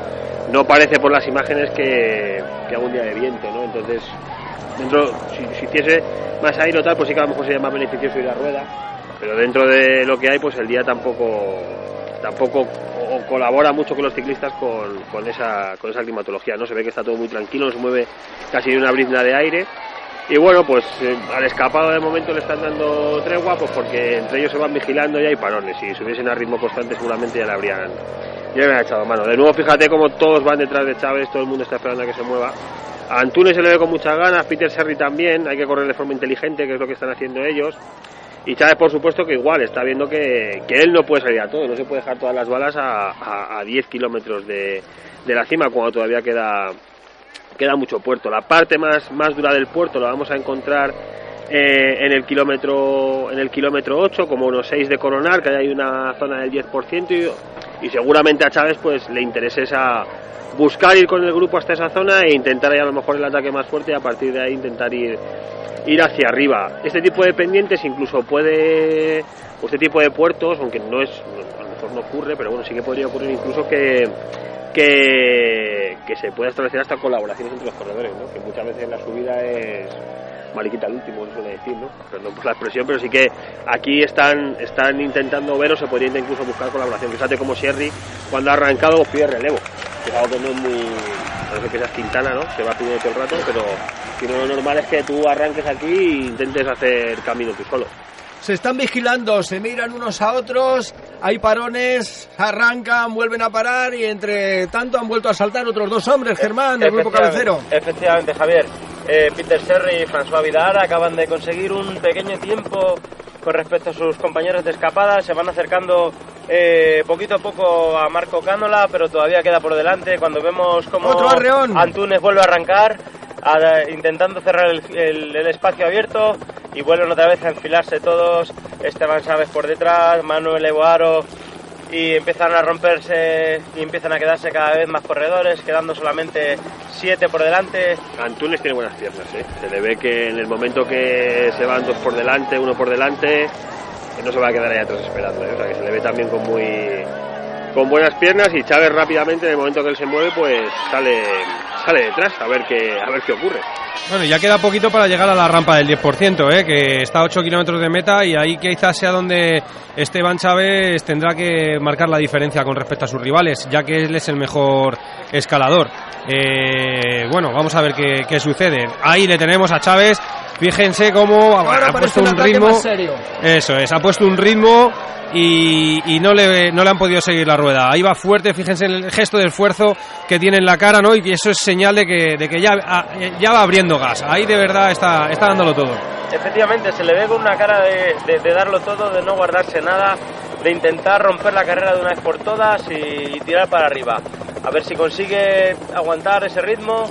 [0.53, 3.65] no parece por las imágenes que, que haga un día de viento, ¿no?
[3.65, 4.03] Entonces,
[4.79, 6.03] dentro, si, si hiciese
[6.43, 8.35] más aire o tal, pues sí que a lo mejor sería más beneficioso ir a
[8.35, 8.65] rueda,
[9.19, 11.57] pero dentro de lo que hay, pues el día tampoco
[12.23, 16.67] tampoco o colabora mucho con los ciclistas con, con esa con esa climatología, ¿no?
[16.67, 18.07] Se ve que está todo muy tranquilo, no se mueve
[18.51, 19.67] casi ni una brizna de aire
[20.29, 24.41] y bueno, pues eh, al escapado de momento le están dando tregua, pues porque entre
[24.41, 25.77] ellos se van vigilando y hay parones.
[25.79, 29.25] Si subiesen a ritmo constante seguramente ya le habrían, ya le habrían echado mano.
[29.25, 32.07] De nuevo, fíjate cómo todos van detrás de Chávez, todo el mundo está esperando a
[32.07, 32.53] que se mueva.
[33.09, 35.95] A Antunes se le ve con muchas ganas, Peter Serri también, hay que correr de
[35.95, 37.77] forma inteligente, que es lo que están haciendo ellos.
[38.47, 41.49] Y Chávez, por supuesto, que igual está viendo que, que él no puede salir a
[41.49, 44.83] todo, no se puede dejar todas las balas a, a, 10 kilómetros de,
[45.25, 46.71] de, la cima cuando todavía queda,
[47.57, 48.31] queda mucho puerto.
[48.31, 50.93] La parte más, más dura del puerto la vamos a encontrar
[51.49, 55.69] eh, en el kilómetro en el kilómetro 8, como unos 6 de Coronar, que hay
[55.69, 60.05] una zona del 10%, y, y seguramente a Chávez pues le interese esa
[60.57, 63.25] buscar ir con el grupo hasta esa zona e intentar ahí a lo mejor el
[63.25, 65.19] ataque más fuerte y a partir de ahí intentar ir
[65.87, 66.81] ir hacia arriba.
[66.85, 69.21] Este tipo de pendientes incluso puede,
[69.63, 71.11] este tipo de puertos, aunque no es,
[71.77, 74.09] mejor no ocurre, pero bueno, sí que podría ocurrir incluso que,
[74.75, 78.33] que, se pueda establecer hasta colaboraciones entre los corredores, ¿no?
[78.33, 79.91] que muchas veces la subida es
[80.55, 81.89] mariquita el último, suele decir, ¿no?
[82.11, 83.31] Perdón por la expresión, pero sí que
[83.67, 87.13] aquí están, están intentando ver o se podría incluso buscar colaboración.
[87.13, 87.93] Fíjate como Sherry,
[88.31, 89.59] cuando ha arrancado, pide relevo.
[90.07, 90.87] Fijaos que no es muy.
[91.51, 92.43] Parece que esa Quintana, ¿no?
[92.57, 93.61] Se va pidiendo todo el rato, pero
[94.19, 97.87] si no, lo normal es que tú arranques aquí e intentes hacer camino tú solo.
[98.41, 104.05] Se están vigilando, se miran unos a otros, hay parones, arrancan, vuelven a parar y
[104.05, 107.61] entre tanto han vuelto a saltar otros dos hombres, Germán, del grupo cabecero.
[107.71, 108.67] Efectivamente, Javier.
[109.09, 112.97] Eh, Peter Serri y François Vidal acaban de conseguir un pequeño tiempo
[113.43, 115.21] con respecto a sus compañeros de escapada.
[115.21, 116.13] Se van acercando
[116.49, 120.19] eh, poquito a poco a Marco Cánola, pero todavía queda por delante.
[120.19, 121.13] Cuando vemos cómo
[121.77, 122.99] Antunes vuelve a arrancar,
[123.89, 126.37] intentando cerrar el, espacio abierto
[126.75, 128.53] y vuelven otra vez a enfilarse todos.
[128.83, 131.25] Esteban Chávez por detrás, Manuel Evoaro
[131.91, 136.57] y empiezan a romperse y empiezan a quedarse cada vez más corredores, quedando solamente
[136.91, 137.97] siete por delante.
[138.19, 139.45] Antunes tiene buenas piernas, ¿eh?
[139.61, 142.91] se le ve que en el momento que se van dos por delante, uno por
[142.91, 143.47] delante,
[144.25, 145.51] no se va a quedar ahí atrás esperando, ¿eh?
[145.55, 147.05] o sea que se le ve también con muy
[147.77, 151.23] con buenas piernas y Chávez rápidamente en el momento que él se mueve pues sale
[151.85, 153.61] sale detrás a ver qué a ver qué ocurre.
[154.09, 156.65] Bueno, ya queda poquito para llegar a la rampa del 10%, ¿eh?
[156.65, 159.63] que está a 8 kilómetros de meta y ahí quizás sea donde
[159.95, 164.15] Esteban Chávez tendrá que marcar la diferencia con respecto a sus rivales, ya que él
[164.15, 164.97] es el mejor
[165.33, 165.89] escalador.
[166.29, 168.87] Eh, bueno, vamos a ver qué, qué, sucede.
[169.03, 170.19] Ahí le tenemos a Chávez.
[170.59, 172.81] Fíjense cómo ha puesto un ritmo.
[173.43, 174.91] Eso es, ha puesto un ritmo
[175.35, 177.91] y, no, le, no le han podido seguir la rueda.
[177.91, 179.97] Ahí va fuerte, fíjense en el gesto de esfuerzo
[180.29, 181.15] que tiene en la cara, ¿no?
[181.15, 183.07] Y eso es señal de que, de que ya, ah,
[183.39, 184.25] ya va abriendo gas.
[184.27, 185.93] Ahí de verdad está, está dándolo todo.
[186.33, 190.17] Efectivamente, se le ve con una cara de, de, darlo todo, de no guardarse nada,
[190.63, 194.21] de intentar romper la carrera de una vez por todas y, tirar para arriba.
[194.65, 197.09] A ver si consigue aguantar ese ritmo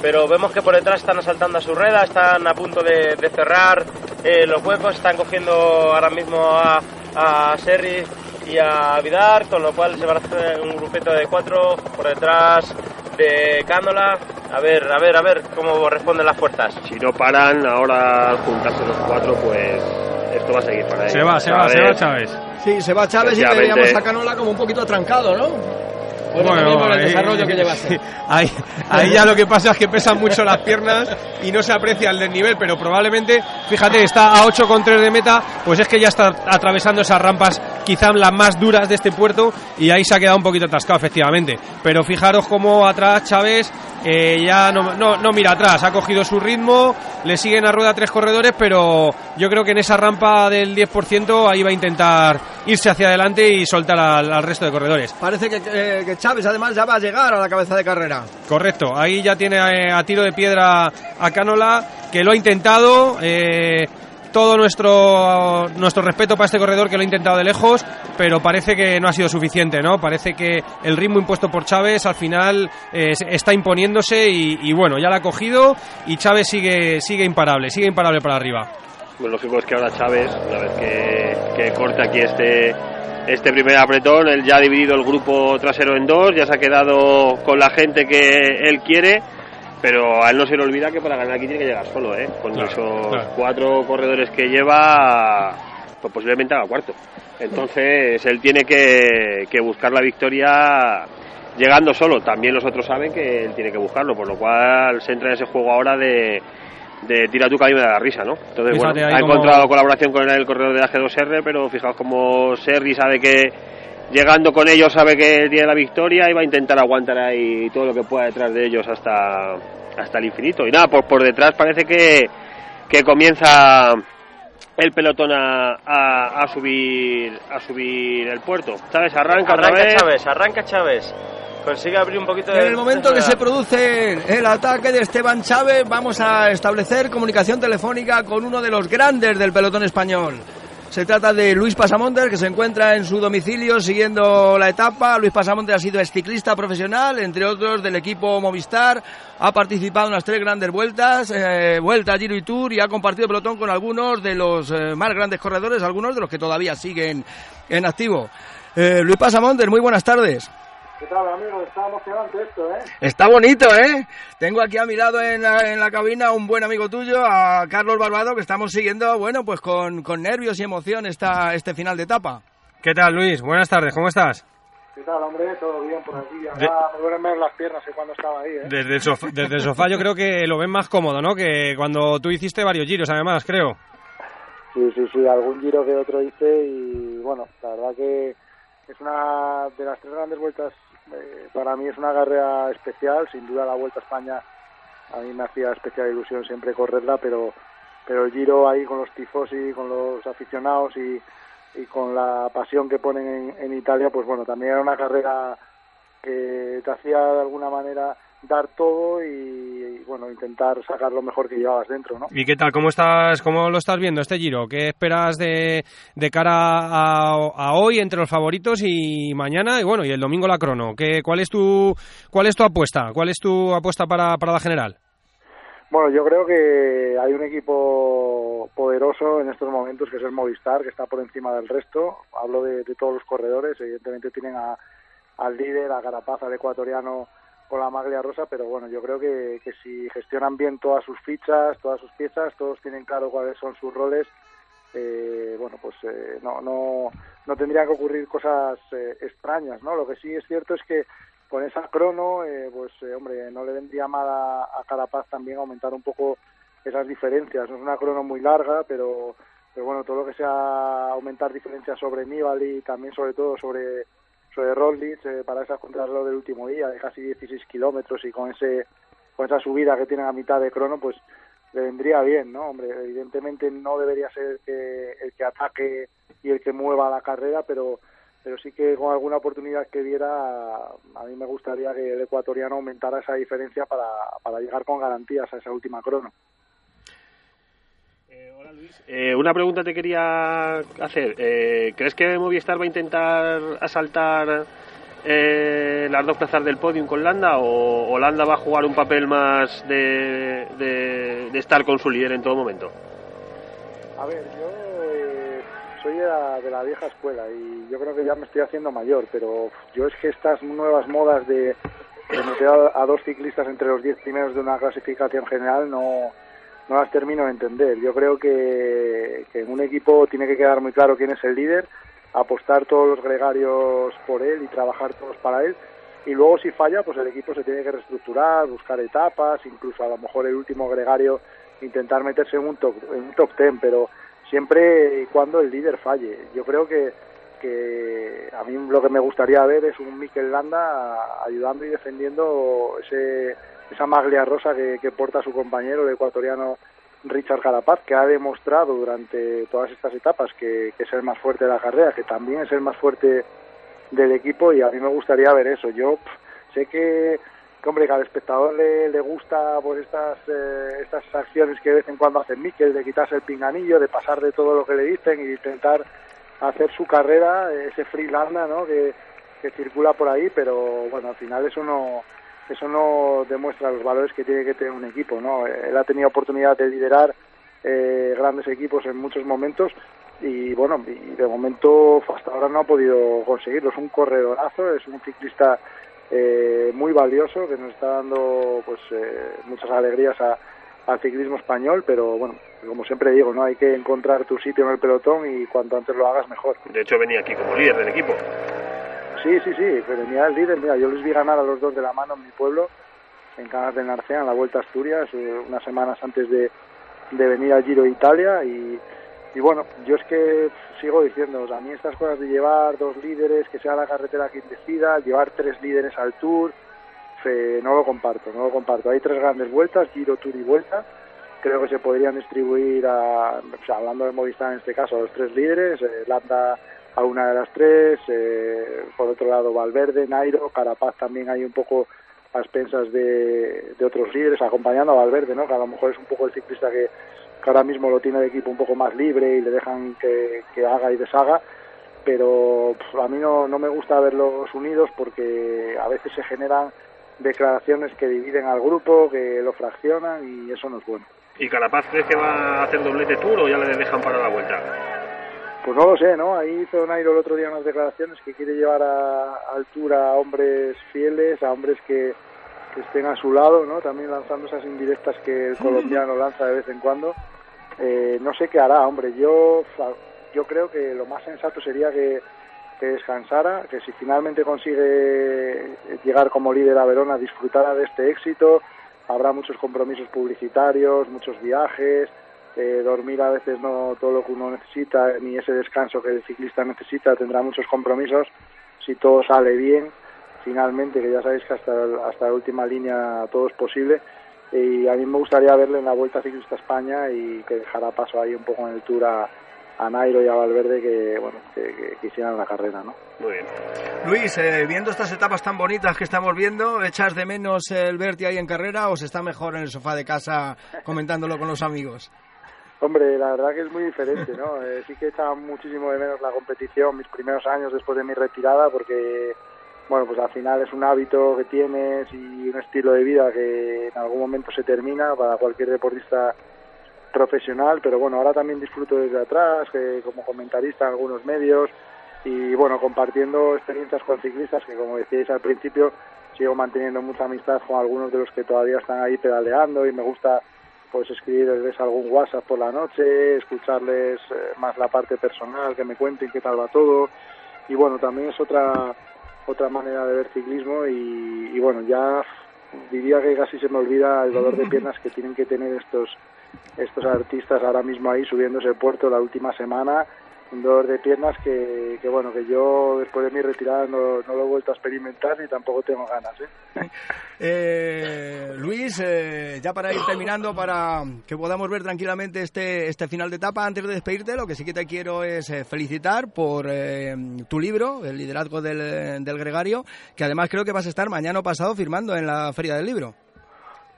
[0.00, 3.82] pero vemos que por detrás están asaltando a su rueda, están a punto de, cerrar
[4.22, 6.78] eh, los huecos, están cogiendo ahora mismo a,
[7.16, 8.04] a Serri
[8.46, 12.06] y a Vidar, con lo cual se va a hacer un grupito de cuatro por
[12.06, 12.74] detrás
[13.16, 14.18] de Cándola.
[14.52, 16.74] A ver, a ver, a ver cómo responden las fuerzas.
[16.88, 19.82] Si no paran ahora juntarse los cuatro, pues
[20.34, 21.12] esto va a seguir para ellos.
[21.12, 22.43] Se va, se va, se va Chávez.
[22.64, 25.84] Sí, se va Chávez y veríamos a Canola como un poquito atrancado, ¿no?
[26.34, 27.54] Bueno, el desarrollo que
[28.28, 28.50] Ahí,
[28.90, 31.08] ahí ya lo que pasa es que pesan mucho las piernas
[31.42, 35.78] y no se aprecia el desnivel, pero probablemente, fíjate, está a 8,3 de meta, pues
[35.78, 39.90] es que ya está atravesando esas rampas quizá las más duras de este puerto y
[39.90, 41.58] ahí se ha quedado un poquito atascado, efectivamente.
[41.82, 43.70] Pero fijaros cómo atrás Chávez
[44.04, 47.94] eh, ya no, no, no, mira atrás, ha cogido su ritmo, le siguen a rueda
[47.94, 52.38] tres corredores, pero yo creo que en esa rampa del 10% ahí va a intentar
[52.66, 55.14] irse hacia adelante y soltar al, resto de corredores.
[55.18, 55.62] Parece que,
[56.04, 58.24] que, Chávez además ya va a llegar a la cabeza de carrera.
[58.46, 63.16] Correcto, ahí ya tiene eh, a, tiro de piedra a Canola, que lo ha intentado.
[63.22, 63.86] Eh,
[64.34, 67.86] todo nuestro, nuestro respeto para este corredor que lo ha intentado de lejos,
[68.18, 69.98] pero parece que no ha sido suficiente, ¿no?
[69.98, 75.08] Parece que el ritmo impuesto por Chávez al final eh, está imponiéndose y, bueno, ya
[75.08, 75.76] la ha cogido
[76.08, 78.68] y Chávez sigue, sigue imparable, sigue imparable para arriba.
[79.20, 82.74] Lo lógico es que ahora Chávez, una vez que, que aquí este,
[83.28, 86.58] este primer apretón, él ya ha dividido el grupo trasero en dos, ya se ha
[86.58, 88.30] quedado con la gente que
[88.68, 89.22] él quiere
[89.84, 92.16] pero a él no se le olvida que para ganar aquí tiene que llegar solo,
[92.16, 92.26] ¿eh?
[92.40, 95.54] Con esos cuatro corredores que lleva,
[96.00, 96.94] pues posiblemente haga cuarto.
[97.38, 101.04] Entonces él tiene que, buscar la victoria
[101.58, 102.20] llegando solo.
[102.20, 105.34] También los otros saben que él tiene que buscarlo, por lo cual se entra en
[105.34, 106.40] ese juego ahora de,
[107.02, 108.32] de tira tu y me da la risa, ¿no?
[108.32, 112.94] Entonces, bueno, ha encontrado colaboración con el corredor de la G2R, pero fijaos como Serri
[112.94, 113.52] sabe que
[114.12, 117.86] llegando con ellos sabe que tiene la victoria y va a intentar aguantar ahí todo
[117.86, 119.54] lo que pueda detrás de ellos hasta,
[119.96, 120.66] hasta el infinito.
[120.66, 122.26] Y nada, por, por detrás parece que,
[122.88, 123.94] que comienza
[124.76, 128.74] el pelotón a, a, subir a subir el puerto.
[128.92, 129.94] Chávez arranca, arranca otra vez.
[129.96, 131.14] Chávez, arranca Chávez.
[131.64, 132.58] Consigue abrir un poquito de...
[132.60, 137.58] En el momento que se produce el ataque de Esteban Chávez, vamos a establecer comunicación
[137.58, 140.34] telefónica con uno de los grandes del pelotón español.
[140.90, 145.18] Se trata de Luis Pasamontes, que se encuentra en su domicilio siguiendo la etapa.
[145.18, 149.02] Luis Pasamontes ha sido ciclista profesional, entre otros del equipo Movistar.
[149.38, 153.26] Ha participado en las tres grandes vueltas, eh, Vuelta, Giro y Tour, y ha compartido
[153.26, 157.24] pelotón con algunos de los eh, más grandes corredores, algunos de los que todavía siguen
[157.68, 158.30] en activo.
[158.76, 160.48] Eh, Luis Pasamontes, muy buenas tardes.
[160.98, 161.62] ¿Qué tal, amigo?
[161.62, 162.78] Está emocionante esto, ¿eh?
[163.00, 164.06] Está bonito, ¿eh?
[164.38, 167.66] Tengo aquí a mi lado en la, en la cabina un buen amigo tuyo, a
[167.68, 171.96] Carlos Barbado, que estamos siguiendo, bueno, pues con, con nervios y emoción esta, este final
[171.96, 172.42] de etapa.
[172.80, 173.42] ¿Qué tal, Luis?
[173.42, 174.46] Buenas tardes, ¿cómo estás?
[174.94, 175.56] ¿Qué tal, hombre?
[175.58, 176.36] Todo bien por aquí.
[176.44, 178.68] Ya me duelen ver las piernas que cuando estaba ahí, ¿eh?
[178.68, 181.34] Desde el, sofá, desde el sofá yo creo que lo ven más cómodo, ¿no?
[181.34, 183.76] Que cuando tú hiciste varios giros, además, creo.
[184.72, 188.36] Sí, sí, sí, algún giro que otro hice y, bueno, la verdad que
[188.88, 190.72] es una de las tres grandes vueltas
[191.12, 194.42] eh, para mí es una carrera especial, sin duda la Vuelta a España
[195.12, 197.52] a mí me hacía especial ilusión siempre correrla, pero
[198.06, 201.22] pero el Giro ahí con los tifosi, con los aficionados y,
[201.74, 205.56] y con la pasión que ponen en, en Italia, pues bueno, también era una carrera
[206.22, 208.14] que te hacía de alguna manera
[208.48, 212.26] dar todo y, bueno intentar sacar lo mejor que llevabas dentro ¿no?
[212.30, 212.72] ¿Y qué tal?
[212.72, 214.66] ¿Cómo estás cómo lo estás viendo este Giro?
[214.68, 215.84] ¿Qué esperas de,
[216.14, 220.46] de cara a, a, hoy entre los favoritos y mañana y bueno y el domingo
[220.46, 220.94] la crono?
[220.96, 221.94] ¿Qué, ¿Cuál es tu
[222.30, 223.10] cuál es tu apuesta?
[223.14, 224.98] ¿Cuál es tu apuesta para, para la general?
[225.90, 230.82] Bueno, yo creo que hay un equipo poderoso en estos momentos que es el Movistar,
[230.82, 232.16] que está por encima del resto.
[232.42, 234.76] Hablo de, de todos los corredores, evidentemente tienen a,
[235.38, 237.28] al líder, a Carapaz, al ecuatoriano
[237.68, 241.18] con la maglia rosa, pero bueno, yo creo que, que si gestionan bien todas sus
[241.20, 244.26] fichas, todas sus piezas, todos tienen claro cuáles son sus roles,
[244.92, 247.10] eh, bueno, pues eh, no, no,
[247.46, 249.96] no tendrían que ocurrir cosas eh, extrañas, ¿no?
[249.96, 251.04] Lo que sí es cierto es que
[251.48, 255.58] con esa crono, eh, pues eh, hombre, no le vendría mal a, a Carapaz también
[255.58, 256.36] aumentar un poco
[256.84, 257.68] esas diferencias.
[257.68, 259.34] No es una crono muy larga, pero,
[259.74, 264.06] pero bueno, todo lo que sea aumentar diferencias sobre Nibali, también sobre todo sobre
[264.54, 268.86] sobre Roglic para esa contrarreloj del último día de casi 16 kilómetros y con ese
[269.36, 271.16] con esa subida que tiene a mitad de crono pues
[271.72, 276.08] le vendría bien no hombre evidentemente no debería ser eh, el que ataque
[276.42, 277.98] y el que mueva la carrera pero
[278.44, 282.76] pero sí que con alguna oportunidad que diera a mí me gustaría que el ecuatoriano
[282.76, 284.06] aumentara esa diferencia para,
[284.42, 286.30] para llegar con garantías a esa última crono.
[289.06, 291.34] Eh, una pregunta te quería hacer.
[291.38, 294.66] Eh, ¿Crees que Movistar va a intentar asaltar
[295.26, 299.26] eh, las dos plazas del podium con Landa o, Landa va a jugar un papel
[299.26, 302.90] más de, de, estar con su líder en todo momento?
[304.18, 304.70] A ver, yo
[305.02, 305.62] eh,
[306.02, 309.70] soy de la, vieja escuela y yo creo que ya me estoy haciendo mayor, pero
[309.94, 311.74] yo es que estas nuevas modas de,
[312.30, 316.32] meter a dos ciclistas entre los diez primeros de una clasificación general no
[316.88, 317.98] no las termino de entender.
[317.98, 321.86] Yo creo que, en un equipo tiene que quedar muy claro quién es el líder,
[322.32, 325.76] apostar todos los gregarios por él y trabajar todos para él.
[326.26, 330.08] Y luego si falla, pues el equipo se tiene que reestructurar, buscar etapas, incluso a
[330.08, 331.40] lo mejor el último gregario
[331.80, 334.08] intentar meterse en un top, en un top ten, pero
[334.48, 336.38] siempre y cuando el líder falle.
[336.54, 337.12] Yo creo que,
[337.60, 342.96] que a mí lo que me gustaría ver es un Mikel Landa ayudando y defendiendo
[343.02, 343.54] ese
[343.94, 346.78] esa maglia rosa que, porta su compañero, el ecuatoriano
[347.24, 351.70] Richard Carapaz, que ha demostrado durante todas estas etapas que, es el más fuerte de
[351.70, 353.44] la carrera, que también es el más fuerte
[354.10, 355.90] del equipo y a mí me gustaría ver eso.
[355.90, 356.18] Yo
[356.74, 357.38] sé que,
[357.86, 362.08] hombre, que al espectador le, le gusta pues estas eh, estas acciones que de vez
[362.08, 365.04] en cuando hace Mikel, de quitarse el pinganillo, de pasar de todo lo que le
[365.04, 366.04] dicen y intentar
[366.60, 368.86] hacer su carrera, ese freelanda, ¿no?
[368.86, 369.14] Que,
[369.62, 372.22] que circula por ahí, pero bueno, al final eso no
[372.68, 375.66] eso no demuestra los valores que tiene que tener un equipo, ¿no?
[375.66, 377.34] Él ha tenido oportunidad de liderar
[377.82, 379.92] eh, grandes equipos en muchos momentos
[380.40, 383.90] y bueno, y de momento hasta ahora no ha podido conseguirlo.
[383.90, 385.78] Es un corredorazo, es un ciclista
[386.30, 390.58] eh, muy valioso que nos está dando pues eh, muchas alegrías a,
[391.06, 392.54] al ciclismo español, pero bueno,
[392.86, 396.16] como siempre digo, no hay que encontrar tu sitio en el pelotón y cuanto antes
[396.16, 396.76] lo hagas mejor.
[396.90, 398.34] De hecho venía aquí como líder del equipo.
[399.44, 401.94] Sí, sí, sí, pero mira el líder, mira, yo les vi ganar a los dos
[401.94, 402.88] de la mano en mi pueblo,
[403.58, 406.70] en Canas del Narcea, en la Vuelta a Asturias, eh, unas semanas antes de,
[407.30, 408.98] de venir al Giro de Italia y,
[409.54, 412.96] y bueno, yo es que sigo diciendo, o sea, a mí estas cosas de llevar
[412.96, 416.72] dos líderes, que sea la carretera quien decida, llevar tres líderes al Tour,
[417.42, 419.10] fe, no lo comparto, no lo comparto.
[419.10, 421.04] Hay tres grandes vueltas, Giro, Tour y Vuelta,
[421.60, 423.60] creo que se podrían distribuir, a,
[423.94, 426.78] hablando de Movistar en este caso, a los tres líderes, eh, Landa
[427.16, 431.72] a una de las tres, eh, por otro lado Valverde, Nairo, Carapaz también hay un
[431.72, 432.06] poco
[432.52, 435.66] a expensas de, de, otros líderes, acompañando a Valverde, ¿no?
[435.66, 437.08] que a lo mejor es un poco el ciclista que,
[437.62, 440.62] que ahora mismo lo tiene el equipo un poco más libre y le dejan que,
[440.74, 441.60] que haga y deshaga,
[442.24, 446.90] pero a mí no, no me gusta verlos unidos porque a veces se generan
[447.38, 451.24] declaraciones que dividen al grupo, que lo fraccionan y eso no es bueno.
[451.58, 454.48] ¿Y Carapaz crees que va a hacer doblete tour o ya le dejan para la
[454.48, 455.13] vuelta?
[455.84, 456.56] Pues no lo sé, ¿no?
[456.56, 460.96] Ahí hizo Nairo el otro día unas declaraciones que quiere llevar a, altura a hombres
[461.12, 462.32] fieles, a hombres que,
[462.94, 464.00] que estén a su lado, ¿no?
[464.00, 467.34] También lanzando esas indirectas que el colombiano lanza de vez en cuando.
[467.98, 469.34] Eh, no sé qué hará, hombre.
[469.36, 469.84] Yo,
[470.54, 472.40] yo creo que lo más sensato sería que,
[472.98, 478.80] que descansara, que si finalmente consigue llegar como líder a Verona, disfrutara de este éxito.
[479.28, 482.30] Habrá muchos compromisos publicitarios, muchos viajes,
[482.76, 486.42] eh, dormir a veces no todo lo que uno necesita, ni ese descanso que el
[486.44, 488.48] ciclista necesita, tendrá muchos compromisos.
[489.04, 490.10] Si todo sale bien,
[490.64, 491.92] finalmente, que ya sabéis que hasta,
[492.28, 494.20] hasta la última línea todo es posible.
[494.72, 498.40] Y a mí me gustaría verle en la Vuelta Ciclista España y que dejara paso
[498.40, 499.48] ahí un poco en el Tour a,
[499.98, 503.14] a Nairo y a Valverde que bueno que, que, hicieran la carrera, ¿no?
[503.38, 503.66] Muy bien.
[504.26, 508.46] Luis, eh, viendo estas etapas tan bonitas que estamos viendo, ¿echas de menos el verte
[508.46, 511.82] ahí en carrera o se está mejor en el sofá de casa comentándolo con los
[511.82, 512.32] amigos?
[513.00, 514.82] Hombre, la verdad que es muy diferente, ¿no?
[514.84, 518.34] Eh, sí que echaba muchísimo de menos la competición mis primeros años después de mi
[518.34, 519.54] retirada porque,
[520.08, 524.08] bueno, pues al final es un hábito que tienes y un estilo de vida que
[524.08, 526.54] en algún momento se termina para cualquier deportista
[527.32, 529.88] profesional, pero bueno, ahora también disfruto desde atrás,
[530.24, 531.90] como comentarista en algunos medios
[532.44, 536.12] y bueno, compartiendo experiencias con ciclistas que como decíais al principio,
[536.56, 540.22] sigo manteniendo mucha amistad con algunos de los que todavía están ahí pedaleando y me
[540.22, 540.60] gusta
[541.14, 546.16] pues escribirles algún WhatsApp por la noche, escucharles eh, más la parte personal, que me
[546.16, 547.28] cuenten qué tal va todo.
[547.88, 549.14] Y bueno, también es otra
[549.68, 552.42] otra manera de ver ciclismo y, y bueno, ya
[553.12, 556.36] diría que casi se me olvida el dolor de piernas que tienen que tener estos
[556.96, 560.26] estos artistas ahora mismo ahí subiéndose el puerto la última semana
[560.82, 564.64] dolor de piernas que, que, bueno que yo después de mi retirada no, no, lo
[564.64, 566.68] he vuelto a experimentar ni tampoco tengo ganas ¿eh?
[567.60, 573.50] eh Luis eh, ya para ir terminando para que podamos ver tranquilamente este este final
[573.50, 576.86] de etapa antes de despedirte lo que sí que te quiero es eh, felicitar por
[576.88, 577.34] eh,
[577.68, 580.04] tu libro el liderazgo del, del gregario
[580.36, 583.34] que además creo que vas a estar mañana pasado firmando en la feria del libro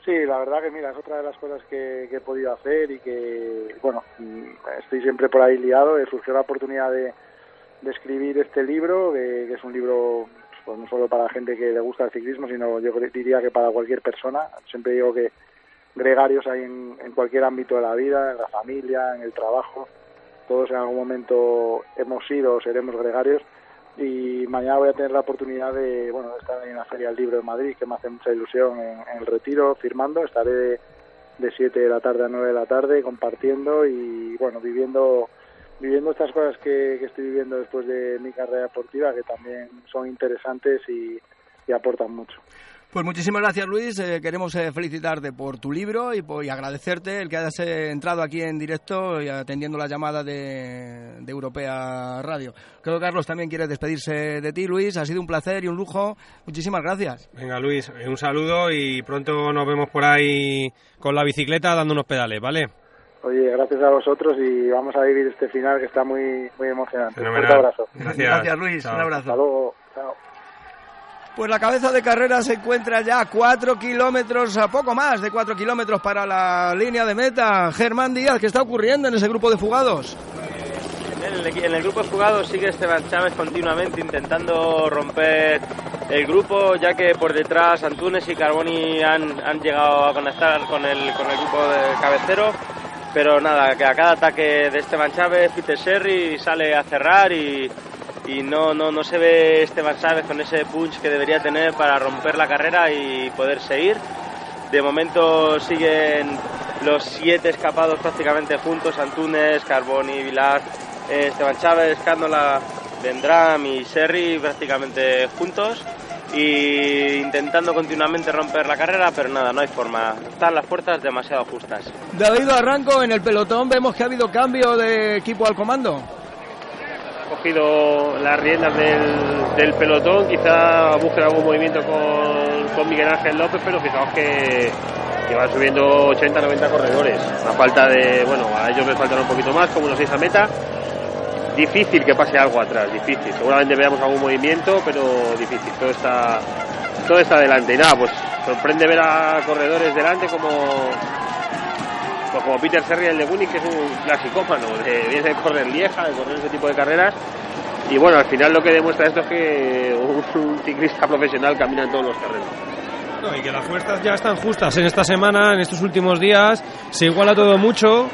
[0.07, 3.01] Sí, la verdad que mira, es otra de las cosas que, he podido hacer y
[3.01, 4.05] que, bueno,
[4.79, 5.99] estoy siempre por ahí liado.
[6.07, 7.13] Surgió la oportunidad de,
[7.91, 10.29] escribir este libro, que, es un libro
[10.65, 13.71] pues, no solo para gente que le gusta el ciclismo, sino yo diría que para
[13.71, 14.47] cualquier persona.
[14.71, 15.33] Siempre digo que
[15.97, 19.89] gregarios hay en cualquier ámbito de la vida, en la familia, en el trabajo.
[20.47, 23.43] Todos en algún momento hemos sido o seremos gregarios
[23.99, 27.17] y mañana voy a tener la oportunidad de bueno de estar en la Feria del
[27.17, 30.81] Libro de Madrid que me hace mucha ilusión en, el retiro firmando estaré de,
[31.39, 35.29] de 7 de la tarde a 9 de la tarde compartiendo y bueno viviendo
[35.81, 40.07] viviendo estas cosas que, que, estoy viviendo después de mi carrera deportiva que también son
[40.07, 41.19] interesantes y,
[41.67, 42.41] y aportan mucho.
[42.97, 47.21] Pues muchísimas gracias Luis, eh, queremos eh, felicitarte por tu libro y, por, y agradecerte
[47.21, 52.23] el que hayas eh, entrado aquí en directo y atendiendo la llamada de, de, Europea
[52.23, 52.55] Radio.
[52.81, 55.77] Creo que Carlos también quiere despedirse de ti Luis, ha sido un placer y un
[55.77, 56.17] lujo,
[56.47, 57.29] muchísimas gracias.
[57.35, 62.07] Venga Luis, un saludo y pronto nos vemos por ahí con la bicicleta dando unos
[62.07, 62.65] pedales, ¿vale?
[63.25, 67.21] Oye, gracias a vosotros y vamos a vivir este final que está muy muy emocionante.
[67.21, 67.89] Un fuerte abrazo.
[67.93, 69.19] Gracias, gracias Luis, un abrazo.
[69.19, 69.75] Hasta luego.
[69.95, 70.15] Chao.
[71.37, 75.31] Pues la cabeza de carrera se encuentra ya a cuatro kilómetros, a poco más de
[75.31, 77.71] cuatro kilómetros para la línea de meta.
[77.73, 80.17] Germán Díaz, ¿qué está ocurriendo en ese grupo de fugados?
[81.23, 85.61] En el, grupo de fugados sigue Esteban Chávez continuamente intentando romper
[86.09, 90.87] el grupo, ya que por detrás Antunes y Carboni han, han llegado a conectar con
[90.87, 92.53] el, con el grupo de cabecero.
[93.13, 97.71] Pero nada, que a cada ataque de Esteban Chávez, Peter Sherry sale a cerrar y,
[98.27, 101.99] y no, no, no se ve Esteban Chávez con ese punch que debería tener para
[101.99, 103.97] romper la carrera y poder seguir.
[104.71, 106.37] De momento siguen
[106.85, 110.61] los siete escapados prácticamente juntos, Antunes, Carboni, Vilar,
[111.09, 112.61] eh, Esteban Chávez, Cándola,
[113.03, 115.83] Vendram y Serri prácticamente juntos
[116.35, 120.17] y intentando continuamente romper la carrera, pero nada, no hay forma.
[120.29, 121.85] Están las puertas demasiado justas.
[122.19, 126.03] David Arranco, en el pelotón vemos que ha habido cambio de equipo al comando
[127.27, 133.81] cogido las riendas del, pelotón, quizá busque algún movimiento con, con, Miguel Ángel López, pero
[133.81, 134.71] fijaos que,
[135.29, 137.21] que van subiendo 80-90 corredores.
[137.21, 140.19] A falta de, bueno, a ellos les faltará un poquito más, como unos 6 a
[140.19, 140.49] meta.
[141.57, 143.33] Difícil que pase algo atrás, difícil.
[143.33, 145.03] Seguramente veamos algún movimiento, pero
[145.39, 145.73] difícil.
[145.81, 146.39] Todo está,
[147.09, 147.75] todo está delante.
[147.75, 148.11] Y nada, pues
[148.45, 150.49] sorprende ver a corredores delante como
[152.37, 155.67] pues como Peter Serri, el de Winning, que es un clasicómano, de, viene de correr
[155.69, 157.15] Lieja, de correr ese tipo de carreras.
[157.91, 161.91] Y bueno, al final lo que demuestra esto es que un, ciclista profesional camina en
[161.91, 163.39] todos los terrenos.
[163.39, 167.07] y que las fuerzas ya están justas en esta semana, en estos últimos días, se
[167.07, 168.09] iguala todo mucho.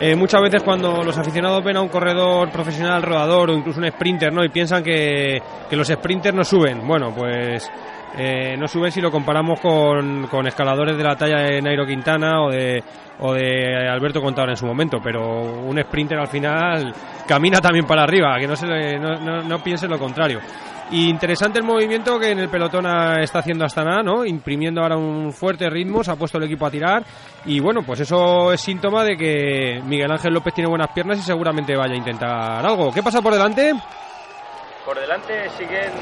[0.00, 3.88] Eh, muchas veces cuando los aficionados ven a un corredor profesional, rodador o incluso un
[3.88, 4.42] sprinter, ¿no?
[4.42, 6.86] Y piensan que, que los sprinters no suben.
[6.86, 7.70] Bueno, pues
[8.16, 12.50] eh, no suben si lo comparamos con, escaladores de la talla de Nairo Quintana o
[12.50, 12.82] de,
[13.88, 16.92] Alberto Contador en su momento, pero un sprinter al final
[17.26, 18.66] camina también para arriba, que no, se
[18.98, 20.40] no, no, piense lo contrario.
[20.92, 22.84] Interesante el movimiento que en el pelotón
[23.20, 24.24] está haciendo Astana, ¿no?
[24.24, 27.04] Imprimiendo ahora un fuerte ritmo, se ha puesto el equipo a tirar
[27.44, 31.22] y bueno, pues eso es síntoma de que Miguel Ángel López tiene buenas piernas y
[31.22, 32.90] seguramente vaya a intentar algo.
[32.90, 33.72] ¿Qué pasa por delante?
[34.90, 35.92] Por delante siguen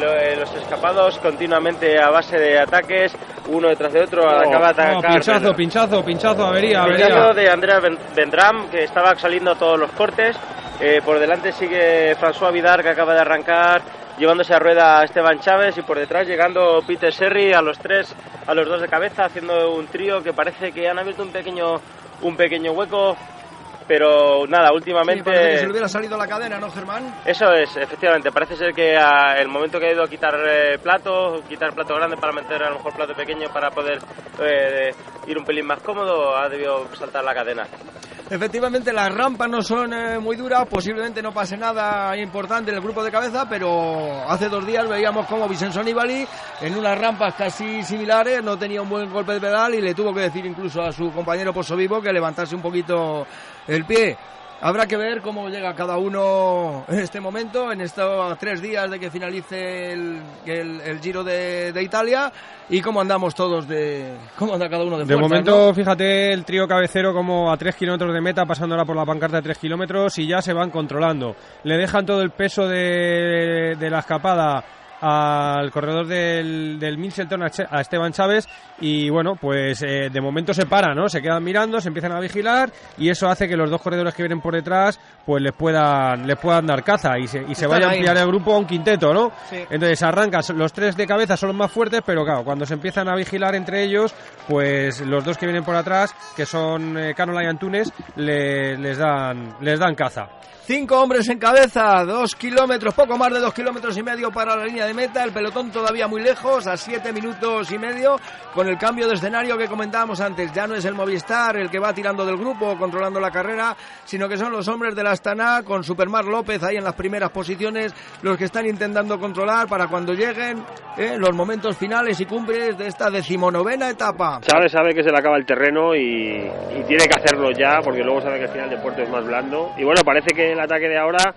[0.00, 3.12] eh, los escapados continuamente a base de ataques,
[3.48, 5.12] uno detrás de otro, acaba de atacar.
[5.12, 7.06] pinchazo, pinchazo, pinchazo, avería, avería.
[7.06, 7.80] Pinchazo de Andrea
[8.14, 10.36] Vendram, que estaba saliendo todos los cortes.
[10.78, 13.82] Eh, por delante sigue François Vidar, que acaba de arrancar,
[14.16, 15.76] llevándose a rueda a Esteban Chávez.
[15.76, 18.14] Y por detrás llegando Peter Serri, a los tres,
[18.46, 21.80] a los dos de cabeza, haciendo un trío que parece que han abierto un pequeño,
[22.22, 23.16] un pequeño hueco
[23.88, 25.30] pero nada, últimamente...
[25.30, 27.22] Sí, que se le hubiera salido la cadena, ¿no, Germán?
[27.24, 28.30] Eso es, efectivamente.
[28.30, 32.16] Parece ser que el momento que ha ido a quitar eh, plato, quitar plato grande
[32.18, 33.98] para meter a lo mejor plato pequeño para poder
[34.40, 34.92] eh,
[35.26, 37.66] ir un pelín más cómodo, ha debido saltar la cadena.
[38.30, 42.82] Efectivamente, las rampas no son eh, muy duras, posiblemente no pase nada importante en el
[42.82, 46.28] grupo de cabeza, pero hace dos días veíamos como Vicenzo Nibali
[46.60, 50.12] en unas rampas casi similares no tenía un buen golpe de pedal y le tuvo
[50.12, 53.26] que decir incluso a su compañero Pozo Vivo que levantase un poquito
[53.68, 54.16] el pie.
[54.60, 58.98] Habrá que ver cómo llega cada uno en este momento, en estos tres días de
[58.98, 62.32] que finalice el, el, Giro de, Italia
[62.68, 64.16] y cómo andamos todos de...
[64.36, 68.12] cómo anda cada uno de De momento, fíjate el trío cabecero como a tres kilómetros
[68.12, 71.36] de meta, pasándola por la pancarta de tres kilómetros y ya se van controlando.
[71.62, 74.64] Le dejan todo el peso de, de la escapada
[75.00, 76.98] al corredor del, del
[77.70, 78.48] a Esteban Chávez,
[78.80, 81.08] y bueno, pues eh, de momento se paran, ¿no?
[81.08, 84.22] Se quedan mirando, se empiezan a vigilar, y eso hace que los dos corredores que
[84.22, 87.88] vienen por detrás, pues les puedan, les puedan dar caza y se, y se vaya
[87.88, 89.32] a ampliar el grupo a un quinteto, ¿no?
[89.50, 93.08] Entonces arrancan, los tres de cabeza son los más fuertes, pero claro, cuando se empiezan
[93.08, 94.14] a vigilar entre ellos,
[94.46, 99.56] pues los dos que vienen por atrás, que son eh, Canola y Antunes, les, dan,
[99.60, 100.28] les dan caza.
[100.68, 104.66] Cinco hombres en cabeza, dos kilómetros, poco más de dos kilómetros y medio para la
[104.66, 105.24] línea de meta.
[105.24, 108.20] El pelotón todavía muy lejos, a siete minutos y medio,
[108.52, 110.52] con el cambio de escenario que comentábamos antes.
[110.52, 114.28] Ya no es el Movistar el que va tirando del grupo, controlando la carrera, sino
[114.28, 117.94] que son los hombres de la Astana, con Supermar López ahí en las primeras posiciones,
[118.20, 120.62] los que están intentando controlar para cuando lleguen
[120.98, 124.40] eh, los momentos finales y cumbres de esta decimonovena etapa.
[124.42, 126.46] Sabe, sabe que se le acaba el terreno y,
[126.76, 129.24] y tiene que hacerlo ya, porque luego sabe que el final de puerto es más
[129.24, 129.72] blando.
[129.78, 131.34] Y bueno, parece que el ataque de ahora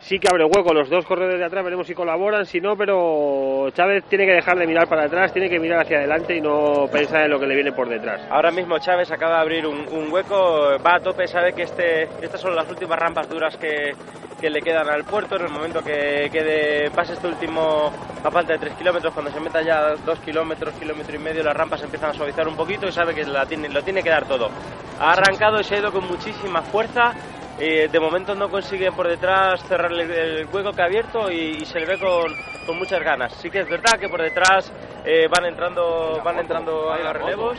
[0.00, 0.72] sí que abre hueco.
[0.72, 4.58] Los dos corredores de atrás veremos si colaboran, si no, pero Chávez tiene que dejar
[4.58, 7.46] de mirar para atrás, tiene que mirar hacia adelante y no pensar en lo que
[7.46, 8.20] le viene por detrás.
[8.30, 12.40] Ahora mismo Chávez acaba de abrir un, hueco, va a tope, sabe que este, estas
[12.40, 13.92] son las últimas rampas duras que,
[14.40, 15.36] que le quedan al puerto.
[15.36, 17.92] En el momento que quede, pase este último,
[18.24, 21.56] a falta de 3 kilómetros, cuando se meta ya 2 kilómetros, kilómetro y medio, las
[21.56, 24.26] rampas empiezan a suavizar un poquito y sabe que la tiene, lo tiene que dar
[24.26, 24.48] todo.
[25.00, 27.12] Ha arrancado y se ha ido con muchísima fuerza
[27.58, 31.86] de momento no consigue por detrás cerrar el, hueco que ha abierto y, se le
[31.86, 32.32] ve con,
[32.66, 33.32] con, muchas ganas.
[33.34, 34.72] Sí que es verdad que por detrás
[35.04, 37.58] eh, van entrando van entrando a los relevos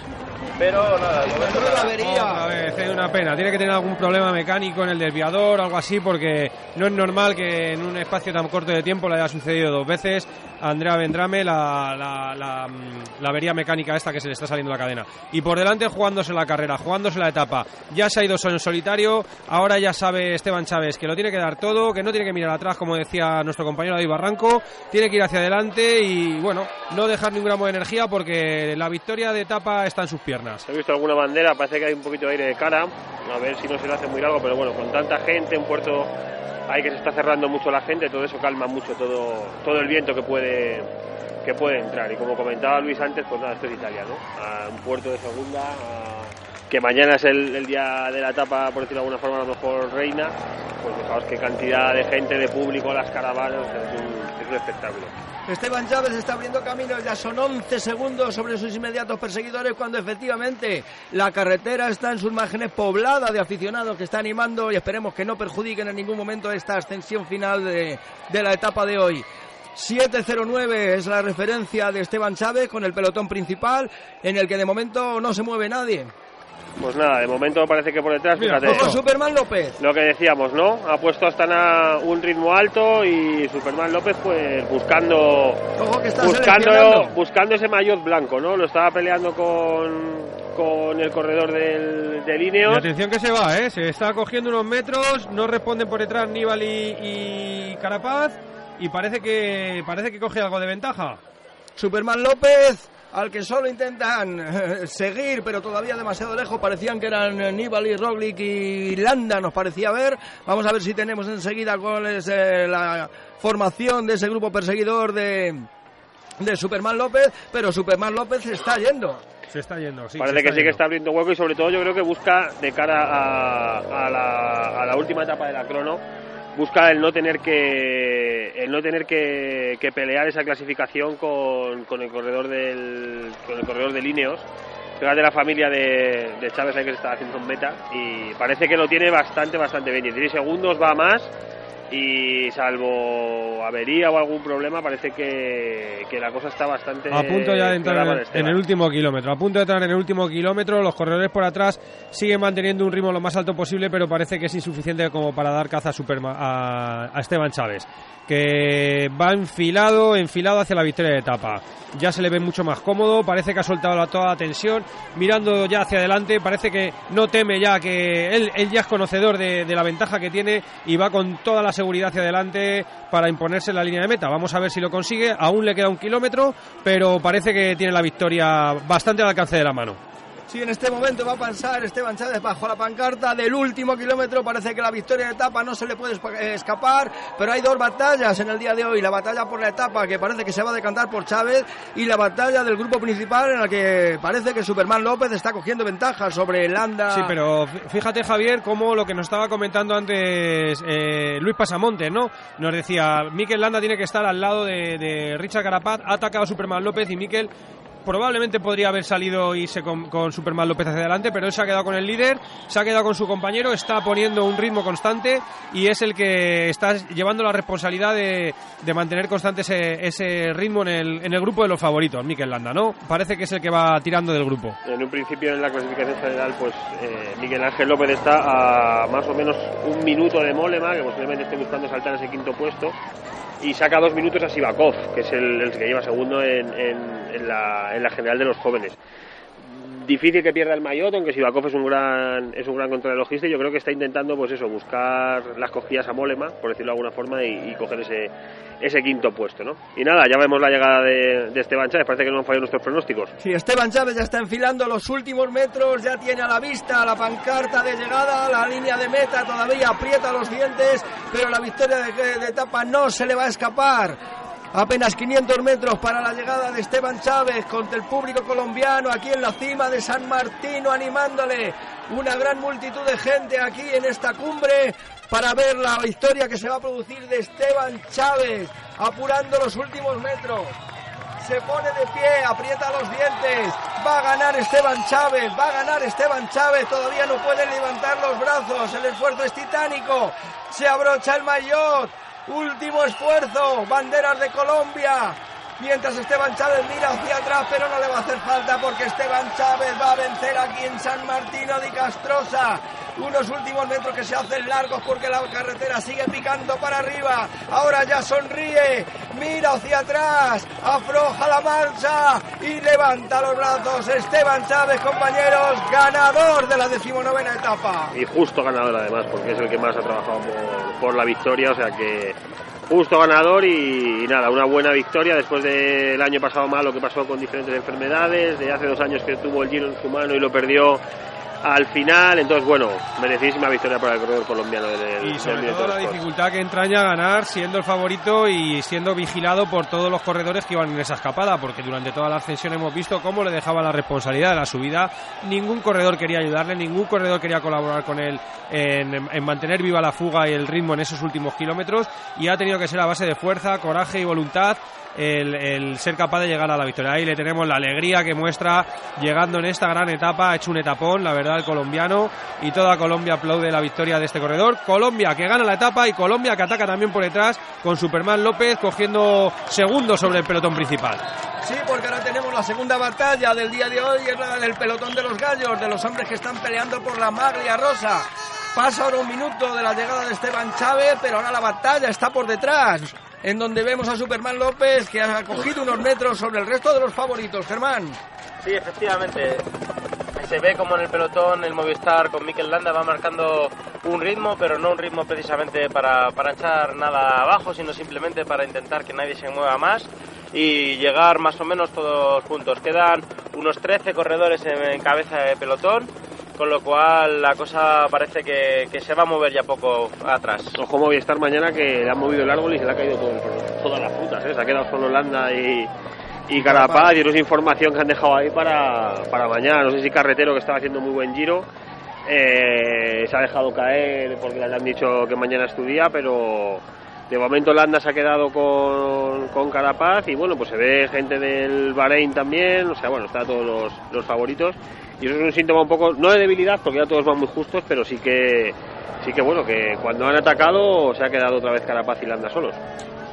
[0.57, 3.35] pero nada, Otra vez, es una pena.
[3.35, 7.35] Tiene que tener algún problema mecánico en el desviador, algo así, porque no es normal
[7.35, 10.27] que en un espacio tan corto de tiempo le haya sucedido dos veces
[10.61, 14.47] a Andrea Vendrame la, la, la, mm, la, avería mecánica esta que se le está
[14.47, 15.05] saliendo la cadena.
[15.31, 17.65] Y por delante jugándose la carrera, jugándose la etapa.
[17.95, 21.31] Ya se ha ido solo en solitario, ahora ya sabe Esteban Chávez que lo tiene
[21.31, 24.61] que dar todo, que no tiene que mirar atrás, como decía nuestro compañero David Barranco,
[24.91, 28.89] tiene que ir hacia adelante y, bueno, no dejar ningún gramo de energía porque la
[28.89, 30.67] victoria de etapa está en sus piernas.
[30.69, 32.85] He visto alguna bandera, parece que hay un poquito de aire de cara,
[33.31, 35.65] a ver si no se le hace muy largo, pero bueno, con tanta gente, un
[35.65, 36.05] puerto
[36.69, 39.87] ahí que se está cerrando mucho la gente, todo eso calma mucho todo, todo el
[39.87, 40.81] viento que puede
[41.45, 42.11] que puede entrar.
[42.11, 44.15] Y como comentaba Luis antes, pues nada, esto es Italia, ¿no?
[44.43, 45.61] A un puerto de segunda,
[46.69, 49.55] que mañana es el, día de la etapa, por decirlo de alguna forma, a lo
[49.55, 50.29] mejor reina,
[50.83, 54.19] pues fijaos qué cantidad de gente, de público, las caravanas, es un.
[55.47, 60.83] Esteban Chávez está abriendo caminos, ya son 11 segundos sobre sus inmediatos perseguidores cuando efectivamente
[61.11, 65.25] la carretera está en sus márgenes poblada de aficionados que está animando y esperemos que
[65.25, 67.99] no perjudiquen en ningún momento esta ascensión final de,
[68.29, 69.23] de la etapa de hoy.
[69.75, 73.89] 7.09 es la referencia de Esteban Chávez con el pelotón principal
[74.23, 76.05] en el que de momento no se mueve nadie.
[76.81, 79.81] Pues nada, de momento parece que por detrás, Mira, fíjate, ojo, Superman López.
[79.81, 80.79] lo que decíamos, ¿no?
[80.87, 85.17] Ha puesto hasta na- un ritmo alto y Superman López pues buscando
[85.79, 88.55] Ojo que está buscando buscando ese maillot blanco, ¿no?
[88.55, 90.23] Lo estaba peleando con,
[90.55, 92.77] con el corredor del, de Y Lineos.
[92.77, 93.69] atención que se va, ¿eh?
[93.69, 98.31] Se está cogiendo unos metros, no responden por detrás Nibali y Carapaz
[98.79, 101.17] y parece que parece que coge algo de ventaja.
[101.75, 106.59] Superman López, al que solo intentan eh, seguir, pero todavía demasiado lejos.
[106.59, 110.17] Parecían que eran eh, Nibali, Roglic y Landa, nos parecía ver.
[110.45, 115.13] Vamos a ver si tenemos enseguida cuál es eh, la formación de ese grupo perseguidor
[115.13, 115.59] de,
[116.39, 119.17] de Superman López, pero Superman López se está yendo.
[119.47, 120.19] Se está yendo, sí.
[120.19, 120.69] Parece que sí que yendo.
[120.71, 124.81] está abriendo hueco y sobre todo yo creo que busca de cara a, a la,
[124.81, 125.97] a la última etapa de la crono
[126.59, 132.01] busca el no tener que el no tener que, que pelear esa clasificación con, con
[132.01, 134.41] el corredor del con el corredor de Lineos
[134.99, 138.67] fíjate la familia de, de Chávez ahí que se está haciendo en meta y parece
[138.67, 140.03] que lo tiene bastante bastante bien.
[140.03, 141.58] 16 segundos va a más
[141.91, 147.55] y salvo avería o algún problema parece que, que la cosa está bastante A punto
[147.55, 149.31] ya de entrar en el, en el último kilómetro.
[149.31, 150.81] A punto de entrar en el último kilómetro.
[150.81, 151.79] Los corredores por atrás
[152.11, 155.51] siguen manteniendo un ritmo lo más alto posible, pero parece que es insuficiente como para
[155.51, 155.93] dar caza a,
[156.31, 157.85] a, a Esteban Chávez,
[158.27, 161.61] que va enfilado, enfilado hacia la victoria de etapa.
[161.97, 164.83] Ya se le ve mucho más cómodo, parece que ha soltado la- toda la tensión,
[165.15, 169.37] mirando ya hacia adelante, parece que no teme ya, que él, él ya es conocedor
[169.39, 173.29] de, de la ventaja que tiene y va con toda la seguridad hacia adelante para
[173.29, 174.27] imponerse en la línea de meta.
[174.27, 176.53] Vamos a ver si lo consigue, aún le queda un kilómetro,
[176.83, 180.08] pero parece que tiene la victoria bastante al alcance de la mano.
[180.49, 184.43] Sí, en este momento va a pasar Esteban Chávez bajo la pancarta del último kilómetro.
[184.43, 187.77] Parece que la victoria de etapa no se le puede eh, escapar, pero hay dos
[187.77, 188.99] batallas en el día de hoy.
[188.99, 191.63] La batalla por la etapa, que parece que se va a decantar por Chávez,
[191.95, 195.85] y la batalla del grupo principal, en la que parece que Superman López está cogiendo
[195.85, 197.11] ventaja sobre Landa.
[197.11, 202.11] Sí, pero fí- fíjate, Javier, como lo que nos estaba comentando antes eh, Luis Pasamontes,
[202.11, 202.31] ¿no?
[202.57, 206.45] Nos decía, Miquel Landa tiene que estar al lado de, de Richard Carapaz, ha atacado
[206.45, 207.47] a Superman López y Miquel
[208.09, 211.61] probablemente podría haber salido e irse con, con Superman López hacia adelante, pero él se
[211.61, 214.83] ha quedado con el líder, se ha quedado con su compañero, está poniendo un ritmo
[214.83, 215.39] constante
[215.73, 220.81] y es el que está llevando la responsabilidad de, de mantener constante ese, ese ritmo
[220.81, 222.95] en el, en el grupo de los favoritos, Miquel Landa, ¿no?
[223.07, 224.75] Parece que es el que va tirando del grupo.
[224.87, 229.27] En un principio en la clasificación general, pues eh, Miguel Ángel López está a más
[229.27, 229.55] o menos
[229.85, 232.91] un minuto de Molema, que posiblemente esté buscando saltar ese quinto puesto,
[233.61, 238.03] y saca dos minutos a Sivakov, que es el, que lleva segundo en la, en
[238.03, 238.93] la general de los jóvenes.
[240.09, 243.51] Difícil que pierda el maillot, aunque Sivakov es un gran es un gran contrarrelojista y
[243.51, 246.97] yo creo que está intentando pues eso, buscar las cogidas a Molema, por decirlo de
[246.97, 248.27] alguna forma, y, coger ese,
[248.81, 249.73] ese quinto puesto, ¿no?
[249.95, 252.81] Y nada, ya vemos la llegada de, Esteban Chávez, parece que no han fallado nuestros
[252.81, 253.29] pronósticos.
[253.37, 257.15] Sí, Esteban Chávez ya está enfilando los últimos metros, ya tiene a la vista la
[257.15, 262.47] pancarta de llegada, la línea de meta todavía aprieta los dientes, pero la victoria de
[262.47, 264.48] etapa no se le va a escapar.
[264.73, 269.41] Apenas 500 metros para la llegada de Esteban Chávez contra el público colombiano aquí en
[269.41, 271.73] la cima de San Martino animándole.
[272.11, 274.93] Una gran multitud de gente aquí en esta cumbre
[275.27, 280.21] para ver la victoria que se va a producir de Esteban Chávez apurando los últimos
[280.21, 280.61] metros.
[281.47, 283.73] Se pone de pie, aprieta los dientes,
[284.05, 288.39] va a ganar Esteban Chávez, va a ganar Esteban Chávez, todavía no puede levantar los
[288.39, 290.31] brazos, el esfuerzo es titánico,
[290.69, 292.11] se abrocha el maillot,
[292.49, 295.33] último esfuerzo, banderas de Colombia,
[295.79, 299.51] mientras Esteban Chávez mira hacia atrás, pero no le va a hacer falta porque Esteban
[299.55, 302.79] Chávez va a vencer aquí en San Martino de Castrosa.
[303.17, 307.49] Unos últimos metros que se hacen largos porque la carretera sigue picando para arriba.
[307.69, 309.05] Ahora ya sonríe,
[309.37, 314.07] mira hacia atrás, afloja la marcha y levanta los brazos.
[314.07, 318.09] Esteban Chávez, compañeros, ganador de la decimonovena etapa.
[318.15, 321.71] y justo ganador además, porque es el que más ha trabajado por, por la victoria,
[321.71, 322.33] o sea que
[322.89, 327.25] justo ganador y, y nada, una buena victoria después del año pasado malo que pasó
[327.25, 330.39] con diferentes enfermedades, de hace dos años que tuvo el giro en su mano y
[330.39, 330.99] lo perdió
[331.63, 332.89] al final, entonces bueno,
[333.21, 337.45] merecidísima victoria para el corredor colombiano del, Y sobre todo la dificultad que entraña ganar
[337.45, 341.57] siendo el favorito y siendo vigilado por todos los corredores que iban en esa escapada,
[341.57, 345.09] porque durante toda la ascensión hemos visto cómo le dejaba la responsabilidad de la subida.
[345.43, 348.39] Ningún corredor quería ayudarle, ningún corredor quería colaborar con él
[348.71, 352.07] en, en mantener viva la fuga y el ritmo en esos últimos kilómetros
[352.37, 354.77] y ha tenido que ser a base de fuerza, coraje y voluntad
[355.19, 357.11] el, ser capaz de llegar a la victoria.
[357.11, 358.85] Ahí le tenemos la alegría que muestra
[359.21, 362.29] llegando en esta gran etapa, ha hecho un etapón, la verdad, el colombiano,
[362.61, 364.79] y toda Colombia aplaude la victoria de este corredor.
[364.85, 368.77] Colombia que gana la etapa y Colombia que ataca también por detrás con Superman López
[368.79, 371.17] cogiendo segundos sobre el pelotón principal.
[371.63, 375.13] Sí, porque ahora tenemos la segunda batalla del día de hoy, es la del pelotón
[375.13, 378.21] de los gallos, de los hombres que están peleando por la maglia rosa.
[378.75, 382.29] Pasa ahora un minuto de la llegada de Esteban Chávez, pero ahora la batalla está
[382.29, 383.01] por detrás,
[383.43, 386.99] en donde vemos a Superman López que ha cogido unos metros sobre el resto de
[386.99, 387.65] los favoritos.
[387.65, 388.09] Germán.
[388.63, 389.57] Sí, efectivamente.
[390.47, 393.69] Se ve como en el pelotón el Movistar con Mikel Landa va marcando
[394.05, 398.65] un ritmo, pero no un ritmo precisamente para, para echar nada abajo, sino simplemente para
[398.65, 400.07] intentar que nadie se mueva más
[400.53, 402.79] y llegar más o menos todos juntos.
[402.79, 403.21] Quedan
[403.55, 406.07] unos 13 corredores en, cabeza de pelotón,
[406.59, 410.69] con lo cual la cosa parece que, que, se va a mover ya poco atrás.
[410.77, 413.31] Ojo Movistar mañana que le ha movido el árbol y se le ha caído todo
[413.31, 414.53] el, todas las frutas, ¿eh?
[414.53, 415.87] se ha quedado solo Landa y,
[416.49, 419.83] y Carapaz y no es información que han dejado ahí para, para mañana.
[419.83, 421.63] No sé si Carretero, que estaba haciendo muy buen giro,
[422.27, 426.77] eh, se ha dejado caer porque le han dicho que mañana estudia, pero
[427.29, 431.39] de momento Landa se ha quedado con, con Carapaz y bueno, pues se ve gente
[431.39, 434.75] del Bahrein también, o sea, bueno, está todos los, los favoritos
[435.21, 437.47] y eso es un síntoma un poco, no de debilidad porque ya todos van muy
[437.47, 438.73] justos, pero sí que,
[439.25, 442.49] sí que bueno, que cuando han atacado se ha quedado otra vez Carapaz y Landa
[442.49, 442.75] solos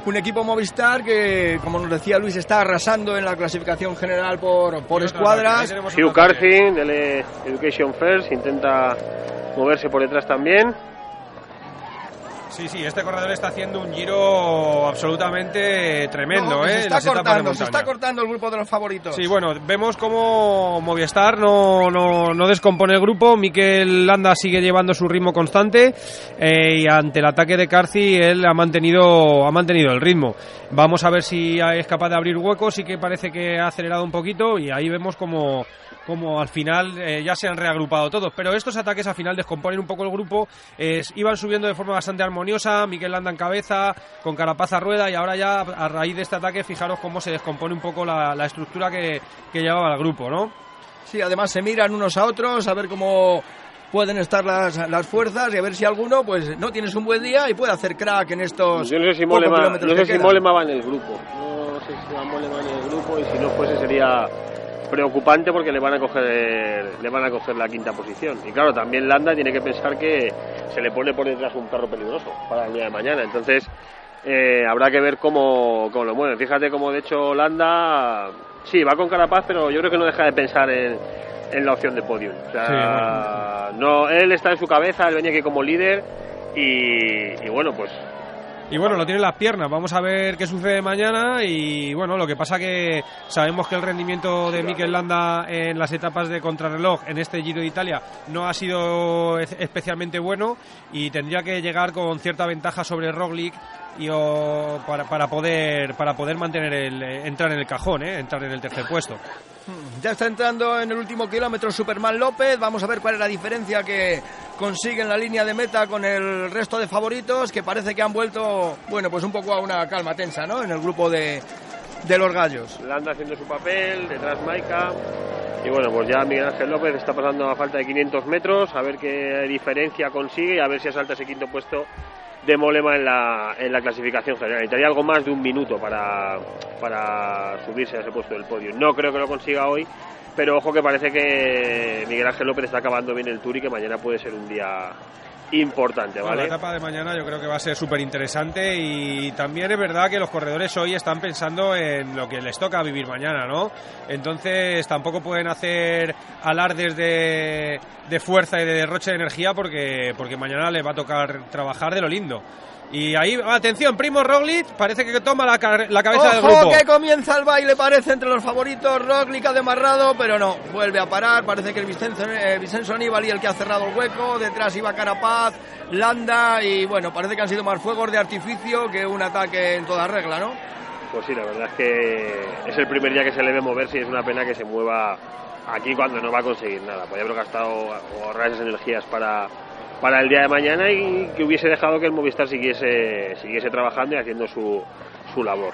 [0.07, 4.81] un equipo Movistar que, como nos decía Luis, está arrasando en la clasificación general por,
[4.83, 5.69] por escuadras.
[5.97, 6.89] Hugh Carthy, del
[7.45, 8.95] Education First, intenta
[9.57, 10.73] moverse por detrás también.
[12.49, 16.81] Sí, sí, este corredor está haciendo un giro absolutamente tremendo, ¿eh?
[16.81, 19.15] Se está, cortando, se está cortando el grupo de los favoritos.
[19.15, 23.35] Sí, bueno, vemos como Movistar no, no, no descompone el grupo.
[23.35, 25.93] Mikel Landa sigue llevando su ritmo constante
[26.39, 30.35] eh, y ante el ataque de Carci él ha mantenido, ha mantenido el ritmo.
[30.71, 32.75] Vamos a ver si es capaz de abrir huecos.
[32.75, 35.65] Sí que parece que ha acelerado un poquito y ahí vemos como
[36.07, 38.31] como al final eh, ya se han reagrupado todos.
[38.33, 40.47] Pero estos ataques al final descomponen un poco el grupo,
[40.77, 43.93] eh, iban subiendo de forma bastante armoniosa, Miquel Landa en cabeza,
[44.23, 47.31] con Carapaz a rueda y ahora ya a raíz de este ataque fijaros cómo se
[47.31, 49.21] descompone un poco la, estructura que,
[49.53, 50.49] llevaba el grupo, ¿no?
[51.03, 53.43] Sí, además se miran unos a otros a ver cómo
[53.91, 57.21] pueden estar las, las fuerzas y a ver si alguno pues no tienes un buen
[57.21, 60.19] día y puede hacer crack en estos Yo no sé si Molema, no sé si
[60.19, 61.19] Molema va en el grupo.
[61.35, 64.27] No sé si Molema en el grupo y si no fuese sería
[64.89, 68.39] preocupante porque le van a coger le van a coger la quinta posición.
[68.45, 70.31] Y claro también Landa tiene que pensar que
[70.73, 73.23] se le pone por detrás un perro peligroso para el día de mañana.
[73.23, 73.67] Entonces
[74.25, 76.37] eh, habrá que ver cómo, cómo lo mueven.
[76.37, 78.31] Fíjate como de hecho Landa
[78.63, 80.97] sí va con Carapaz pero yo creo que no deja de pensar en,
[81.51, 85.31] en la opción de podium o sea, no él está en su cabeza él venía
[85.31, 86.03] aquí como líder
[86.55, 87.91] y, y bueno pues
[88.69, 89.69] y bueno, lo tiene en las piernas.
[89.69, 91.43] Vamos a ver qué sucede mañana.
[91.43, 95.91] Y bueno, lo que pasa que sabemos que el rendimiento de Mikel Landa en las
[95.93, 100.57] etapas de contrarreloj en este Giro de Italia no ha sido especialmente bueno
[100.91, 103.53] y tendría que llegar con cierta ventaja sobre Roglic
[103.97, 104.09] y
[104.85, 108.19] para, para poder para poder mantener el entrar en el cajón, ¿eh?
[108.19, 109.15] entrar en el tercer puesto.
[109.15, 112.57] Hmm, ya está entrando en el último kilómetro Superman López.
[112.57, 114.21] Vamos a ver cuál es la diferencia que
[114.57, 118.13] consigue en la línea de meta con el resto de favoritos, que parece que han
[118.13, 120.63] vuelto, bueno, pues un poco a una calma tensa, ¿no?
[120.63, 121.41] En el grupo de,
[122.03, 122.79] de los gallos.
[122.81, 124.91] Landa haciendo su papel, detrás Maika.
[125.65, 128.81] Y bueno, pues ya Miguel Ángel López está pasando a falta de 500 metros, a
[128.81, 131.85] ver qué diferencia consigue y a ver si asalta ese quinto puesto
[132.45, 134.59] de Molema en la, en la clasificación general.
[134.59, 136.39] Necesitaría algo más de un minuto para,
[136.79, 138.71] para subirse a ese puesto del podio.
[138.73, 139.85] No creo que lo consiga hoy,
[140.35, 143.69] pero ojo que parece que Miguel Ángel López está acabando bien el tour y que
[143.69, 144.91] mañana puede ser un día
[145.51, 146.41] importante, ¿vale?
[146.41, 149.77] la etapa de mañana yo creo que va a ser súper interesante y también es
[149.77, 153.71] verdad que los corredores hoy están pensando en lo que les toca vivir mañana, ¿no?
[154.09, 157.79] Entonces tampoco pueden hacer alardes de,
[158.09, 161.93] de fuerza y de derroche de energía porque, porque mañana les va a tocar trabajar
[161.93, 162.41] de lo lindo.
[162.91, 166.69] Y ahí, atención, Primo Roglic parece que toma la, la cabeza del grupo.
[166.69, 169.05] que comienza el baile, parece entre los favoritos.
[169.05, 171.43] Roglic ha demarrado, pero no, vuelve a parar.
[171.43, 174.39] Parece que el Vicenzo, eh, Vicenzo Nibali el que ha cerrado el hueco.
[174.39, 175.53] Detrás iba Carapaz,
[175.91, 179.85] Landa y bueno, parece que han sido más fuegos de artificio que un ataque en
[179.85, 180.53] toda regla, ¿no?
[181.11, 183.89] Pues sí, la verdad es que es el primer día que se le ve mover
[183.93, 185.17] y es una pena que se mueva
[185.67, 187.05] aquí cuando no va a conseguir nada.
[187.05, 189.47] Podría haber gastado o ahorrar esas energías para
[190.01, 194.15] para el día de mañana y que hubiese dejado que el Movistar siguiese, siguiese trabajando
[194.15, 194.83] y haciendo su,
[195.33, 195.73] su labor.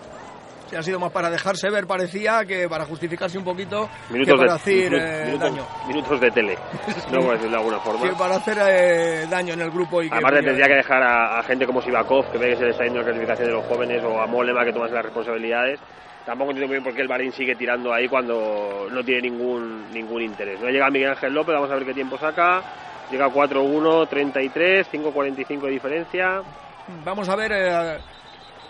[0.67, 4.39] Sí, ha sido más para dejarse ver, parecía, que para justificarse un poquito, minutos que
[4.39, 5.65] para hacer eh, daño.
[5.87, 6.57] Minutos de tele,
[7.11, 8.09] no voy a decirlo de alguna forma.
[8.09, 10.01] Que para hacer eh, daño en el grupo.
[10.01, 12.85] Y Además, tendría que dejar a, gente como Sivakov, que ve que se le está
[12.85, 15.79] yendo la clasificación de los jóvenes, o a Molema, que toma las responsabilidades.
[16.25, 19.91] Tampoco entiendo muy bien por qué el Barín sigue tirando ahí cuando no tiene ningún,
[19.91, 20.61] ningún interés.
[20.61, 22.63] No llega Miguel Ángel López, vamos a ver qué tiempo saca.
[23.13, 26.41] Llega 4-1, 33, 5-45 de diferencia.
[27.05, 27.97] Vamos a ver, eh,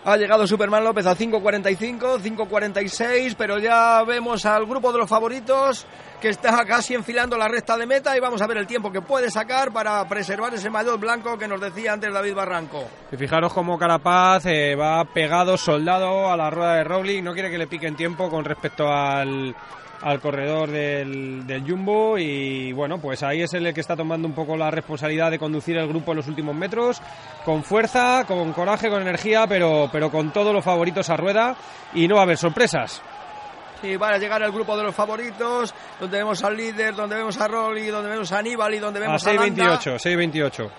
[0.04, 5.88] Ha llegado Superman López a 5.45, 5.46, pero ya vemos al grupo de los favoritos
[6.20, 9.02] que está casi enfilando la recta de meta y vamos a ver el tiempo que
[9.02, 12.84] puede sacar para preservar ese maillot blanco que nos decía antes David Barranco.
[13.14, 17.50] Y fijaros cómo Carapaz eh, va pegado, soldado a la rueda de Rowling, no quiere
[17.50, 19.56] que le piquen tiempo con respecto al,
[20.04, 24.34] al corredor del, del, Jumbo y bueno, pues ahí es el que está tomando un
[24.34, 27.02] poco la responsabilidad de conducir el grupo en los últimos metros,
[27.46, 31.56] con fuerza, con coraje, con energía, pero, pero con todos los favoritos a rueda
[31.94, 33.02] y no va a haber sorpresas.
[33.82, 37.40] Y va a llegar el grupo de los favoritos, donde vemos al líder, donde vemos
[37.40, 40.72] a Rolly, donde vemos a Aníbal y donde vemos a, a 6.28, 6.28.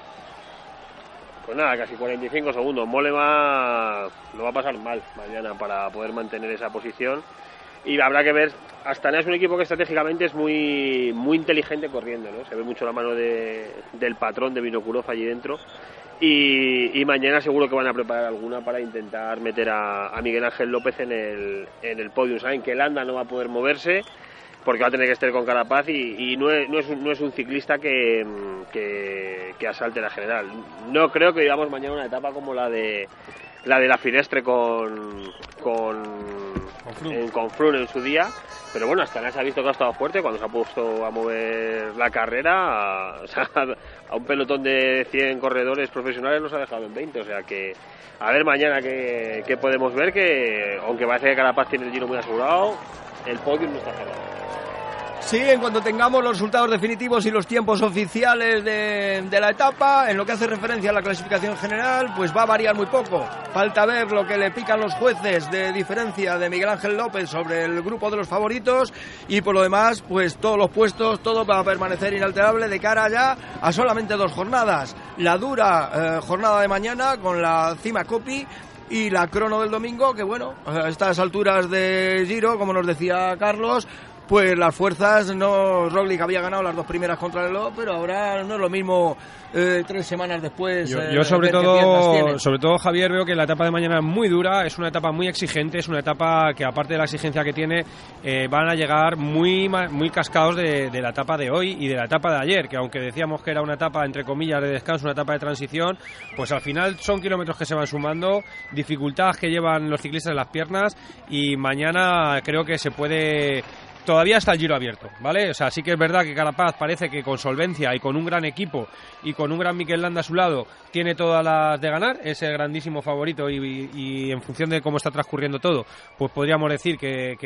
[1.45, 2.87] Pues nada, casi 45 segundos.
[2.89, 7.23] Molema lo va a pasar mal mañana para poder mantener esa posición
[7.85, 8.53] y habrá que ver.
[8.85, 12.45] Astana es un equipo que estratégicamente es muy muy inteligente corriendo, ¿no?
[12.47, 15.59] Se ve mucho la mano de, del patrón de Vinokurov allí dentro.
[16.21, 20.99] Y, mañana seguro que van a preparar alguna para intentar meter a, Miguel Ángel López
[21.01, 22.39] en el, en el podium.
[22.39, 24.03] Saben que Landa no va a poder moverse
[24.65, 27.05] porque va a tener que estar con Carapaz y, y no, es, no, es, un,
[27.05, 28.25] no es un ciclista que,
[28.73, 30.47] que, asalte la general.
[30.91, 33.09] No creo que vayamos mañana una etapa como la de
[33.65, 35.31] la de la Finestre con
[35.63, 36.03] con,
[36.83, 37.21] con Froome.
[37.21, 38.29] en, con Froome en su día
[38.73, 41.11] pero bueno hasta se ha visto que ha estado fuerte cuando se ha puesto a
[41.11, 43.17] mover la carrera
[44.11, 47.73] a, un pelotón de 100 corredores profesionales nos ha dejado en 20 o sea que
[48.19, 52.19] a ver mañana qué, podemos ver que aunque parece que Carapaz tiene el giro muy
[52.19, 52.75] asegurado
[53.27, 54.25] el podium no está cerrado
[55.27, 60.11] Sí, en cuanto tengamos los resultados definitivos y los tiempos oficiales de, de, la etapa,
[60.11, 63.27] en lo que hace referencia a la clasificación general, pues va a variar muy poco.
[63.55, 67.65] Falta ver lo que le pican los jueces de diferencia de Miguel Ángel López sobre
[67.65, 68.93] el grupo de los favoritos
[69.27, 73.09] y por lo demás, pues todos los puestos, todo va a permanecer inalterable de cara
[73.09, 74.95] ya a solamente dos jornadas.
[75.17, 78.47] La dura eh, jornada de mañana con la Cima Copi
[78.91, 83.35] y la crono del domingo, que bueno, a estas alturas de Giro, como nos decía
[83.39, 83.89] Carlos,
[84.27, 88.43] pues las fuerzas, no Roglic había ganado las dos primeras contra el Ló, pero ahora
[88.43, 89.17] no es lo mismo
[89.53, 90.91] eh, tres semanas después.
[90.91, 94.05] Yo, eh, yo sobre todo, sobre todo Javier, veo que la etapa de mañana es
[94.05, 97.45] muy dura, es una etapa muy exigente, es una etapa que aparte de la exigencia
[97.45, 97.85] que tiene,
[98.23, 101.95] eh, van a llegar muy, muy cascados de, de la etapa de hoy y de
[101.95, 105.05] la etapa de ayer, que aunque decíamos que era una etapa entre comillas de descanso,
[105.05, 105.99] una etapa de transición,
[106.37, 110.37] pues al final son kilómetros que se van sumando, dificultad que llevan los ciclistas en
[110.37, 110.97] las piernas
[111.29, 113.63] y mañana creo que se puede
[114.05, 115.51] todavía está el giro abierto, ¿vale?
[115.51, 118.25] O sea, sí que es verdad que Carapaz parece que con solvencia y con un
[118.25, 118.87] gran equipo
[119.23, 122.43] y con un gran Mikel Landa a su lado tiene todas las de ganar, es
[122.43, 125.87] el grandísimo favorito y, en función de cómo está transcurriendo todo,
[126.19, 127.37] pues podríamos decir que-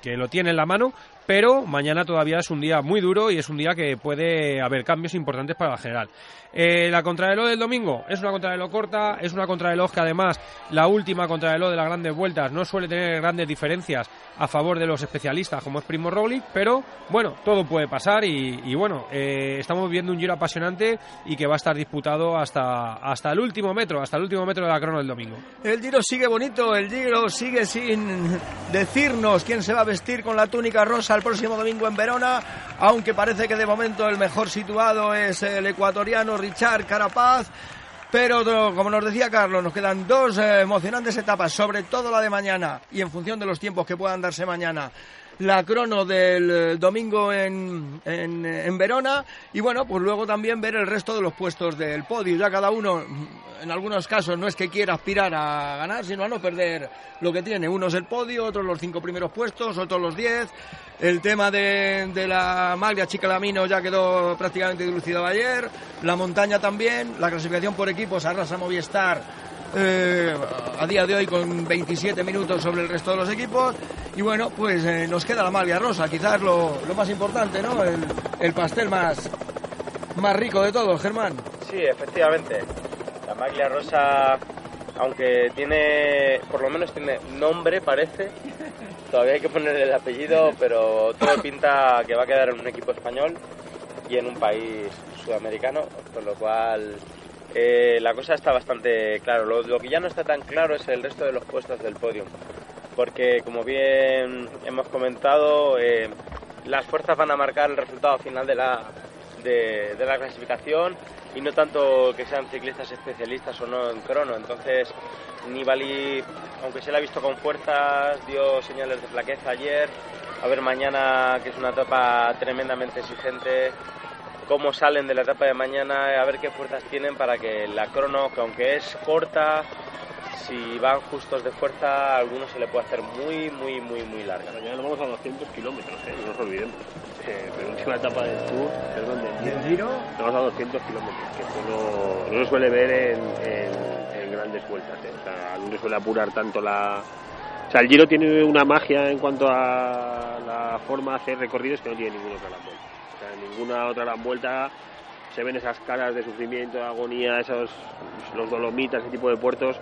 [0.00, 0.92] que lo tiene en la mano,
[1.26, 4.84] pero mañana todavía es un día muy duro y es un día que puede haber
[4.84, 6.08] cambios importantes para la general.
[6.52, 10.40] Eh, la contrarreloj del domingo es una contrarreloj corta, es una contrarreloj que además
[10.70, 14.86] la última contrarreloj de las grandes vueltas no suele tener grandes diferencias a favor de
[14.86, 19.88] los especialistas como es Primo Roglic, pero bueno, todo puede pasar y, bueno, eh, estamos
[19.90, 24.00] viendo un giro apasionante y que va a estar disputado hasta, hasta el último metro,
[24.00, 25.36] hasta el último metro de la crono del domingo.
[25.62, 28.38] El Giro sigue bonito, el Giro sigue sin
[28.72, 32.40] decirnos quién se va a vestir con la túnica rosa el próximo domingo en Verona,
[32.78, 37.48] aunque parece que de momento el mejor situado es el ecuatoriano Richard Carapaz.
[38.10, 42.28] Pero como nos decía Carlos, nos quedan dos eh, emocionantes etapas, sobre todo la de
[42.28, 44.90] mañana y en función de los tiempos que puedan darse mañana.
[45.40, 49.24] La crono del eh, domingo en, en, eh, en Verona
[49.54, 52.36] y bueno, pues luego también ver el resto de los puestos del podio.
[52.36, 56.24] Ya cada uno, mm, en algunos casos, no es que quiera aspirar a ganar, sino
[56.24, 56.90] a no perder
[57.22, 57.66] lo que tiene.
[57.70, 60.50] Unos el podio, otros los cinco primeros puestos, otros los diez.
[61.00, 65.70] El tema de, de la maglia Chicalamino ya quedó prácticamente dilucidado ayer.
[66.02, 67.14] La montaña también.
[67.18, 69.22] La clasificación por equipos arrasa Movistar
[69.76, 70.34] eh,
[70.78, 73.74] a día de hoy con 27 minutos sobre el resto de los equipos.
[74.16, 77.82] Y bueno, pues eh, nos queda la maglia rosa, quizás lo, lo más importante, ¿no?
[77.84, 78.04] El,
[78.40, 79.30] el pastel más,
[80.16, 81.34] más rico de todos, Germán.
[81.70, 82.58] Sí, efectivamente.
[83.26, 84.38] La maglia rosa,
[84.98, 88.28] aunque tiene, por lo menos tiene nombre, parece.
[89.10, 92.66] Todavía hay que ponerle el apellido, pero todo pinta que va a quedar en un
[92.66, 93.34] equipo español
[94.08, 94.88] y en un país
[95.24, 95.82] sudamericano,
[96.12, 96.96] con lo cual
[97.54, 99.44] eh, la cosa está bastante claro.
[99.44, 101.94] Lo, lo que ya no está tan claro es el resto de los puestos del
[101.94, 102.26] podium,
[102.96, 106.08] porque como bien hemos comentado, eh,
[106.66, 108.82] las fuerzas van a marcar el resultado final de la,
[109.42, 110.96] de, de la clasificación
[111.34, 114.36] y no tanto que sean ciclistas especialistas o no en crono.
[114.36, 114.92] Entonces,
[115.48, 116.22] Nibali,
[116.62, 119.88] aunque se le ha visto con fuerzas, dio señales de flaqueza ayer.
[120.42, 123.72] A ver mañana, que es una etapa tremendamente exigente,
[124.50, 127.86] cómo salen de la etapa de mañana, a ver qué fuerzas tienen para que la
[127.86, 129.62] crono, que aunque es corta,
[130.44, 134.24] si van justos de fuerza, a algunos se le puede hacer muy, muy, muy, muy
[134.24, 134.50] larga.
[134.50, 136.14] Mañana nos vamos a 200 kilómetros, ¿eh?
[136.18, 136.74] no nos olvidemos.
[137.28, 139.88] Eh, penúltima etapa del Tour, perdón, del ¿Y el Giro?
[140.18, 144.98] Vamos a 200 kilómetros, que no, no se suele ver en, en- en grandes vueltas.
[145.04, 145.12] ¿eh?
[145.14, 147.04] O sea, no se suele apurar tanto la...
[147.68, 151.80] O sea, el Giro tiene una magia en cuanto a la forma de hacer recorridos
[151.82, 152.89] que no tiene ninguna otra gran vuelta.
[153.32, 154.70] En ninguna otra gran vuelta
[155.34, 157.70] se ven esas caras de sufrimiento, de agonía, esos
[158.34, 159.78] los dolomitas, ese tipo de puertos.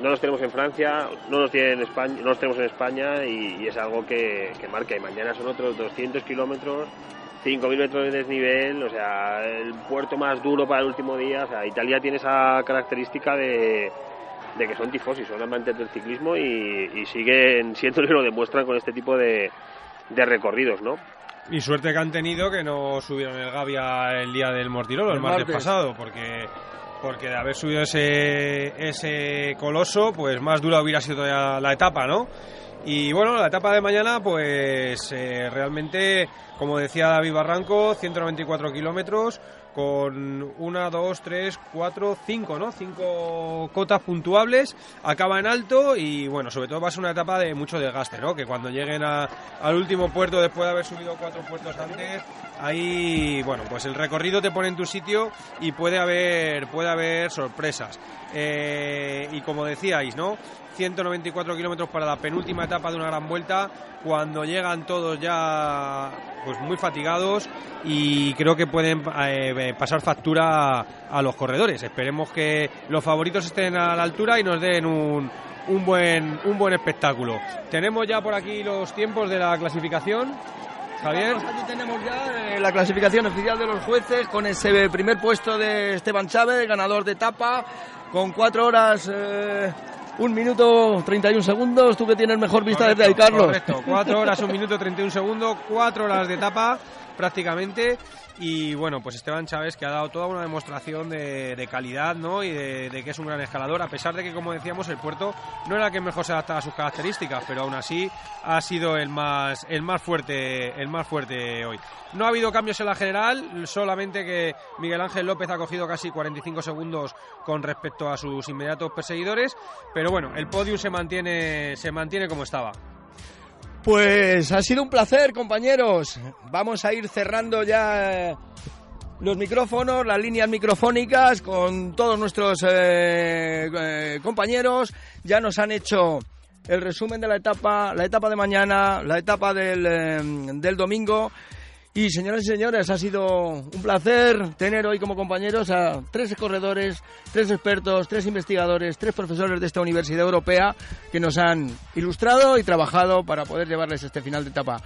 [0.00, 3.24] No los tenemos en Francia, no los, tienen en España, no los tenemos en España
[3.24, 4.94] y, es algo que, marca.
[4.94, 6.86] Y mañana son otros 200 kilómetros,
[7.44, 11.44] 5.000 metros de desnivel, o sea, el puerto más duro para el último día.
[11.44, 13.90] O sea, Italia tiene esa característica de,
[14.58, 19.16] que son tifosi, son amantes del ciclismo y, siguen siendo lo demuestran con este tipo
[19.16, 19.50] de,
[20.10, 20.98] de recorridos, ¿no?
[21.50, 25.16] Y suerte que han tenido que no subieron el Gavia el día del Mortirolo, el,
[25.16, 25.54] El martes, martes.
[25.64, 26.44] pasado, porque
[27.02, 32.26] porque de haber subido ese, ese coloso, pues más dura hubiera sido la etapa, ¿no?
[32.84, 36.28] Y bueno, la etapa de mañana, pues eh, realmente,
[36.58, 39.40] como decía David Barranco, 194 kilómetros
[39.74, 42.72] con una, dos, tres, cuatro, cinco, ¿no?
[42.72, 47.38] Cinco cotas puntuables, acaba en alto y bueno, sobre todo va a ser una etapa
[47.38, 48.34] de mucho desgaste, ¿no?
[48.34, 49.28] Que cuando lleguen a-
[49.60, 52.22] al último puerto después de haber subido cuatro puertos antes,
[52.60, 55.30] ahí, bueno, pues el recorrido te pone en tu sitio
[55.60, 57.98] y puede haber, puede haber sorpresas.
[58.32, 60.38] Eh, y como decíais, ¿no?
[60.76, 63.70] 194 kilómetros para la penúltima etapa de una gran vuelta,
[64.04, 66.10] cuando llegan todos ya
[66.44, 67.48] pues muy fatigados
[67.82, 71.82] y creo que pueden eh, pasar factura a, los corredores.
[71.82, 75.30] Esperemos que los favoritos estén a la altura y nos den un,
[75.68, 77.40] un buen un buen espectáculo.
[77.70, 80.34] Tenemos ya por aquí los tiempos de la clasificación.
[81.02, 81.36] Javier.
[81.36, 85.94] Aquí tenemos ya eh, la clasificación oficial de los jueces con ese primer puesto de
[85.94, 87.64] Esteban Chávez, ganador de etapa,
[88.10, 89.72] con cuatro horas, eh,
[90.18, 91.96] un minuto 31 segundos.
[91.96, 93.46] Tú que tienes mejor vista desde ahí, Carlos.
[93.46, 96.78] Correcto, 4 horas, 1 minuto 31 segundos, 4 horas de etapa
[97.16, 97.98] prácticamente.
[98.38, 102.42] Y bueno, pues Esteban Chávez que ha dado toda una demostración de, calidad ¿no?
[102.44, 104.98] y de, de que es un gran escalador, a pesar de que, como decíamos, el
[104.98, 105.34] puerto
[105.68, 108.10] no era el que mejor se adaptaba a sus características, pero aún así
[108.44, 111.78] ha sido el más, el más, fuerte, el más fuerte hoy.
[112.12, 116.10] No ha habido cambios en la general, solamente que Miguel Ángel López ha cogido casi
[116.10, 117.14] 45 segundos
[117.44, 119.56] con respecto a sus inmediatos perseguidores,
[119.92, 122.72] pero bueno, el podium se mantiene, se mantiene como estaba.
[123.86, 126.18] Pues ha sido un placer, compañeros.
[126.50, 128.36] Vamos a ir cerrando ya eh,
[129.20, 134.92] los micrófonos, las líneas microfónicas con todos nuestros eh, eh, compañeros.
[135.22, 136.18] Ya nos han hecho
[136.66, 141.30] el resumen de la etapa, la etapa de mañana, la etapa del, del domingo.
[141.96, 147.02] Y señoras y señores, ha sido un placer tener hoy como compañeros a tres corredores,
[147.32, 150.76] tres expertos, tres investigadores, tres profesores de esta Universidad Europea
[151.10, 154.76] que nos han ilustrado y trabajado para poder llevarles este final de etapa.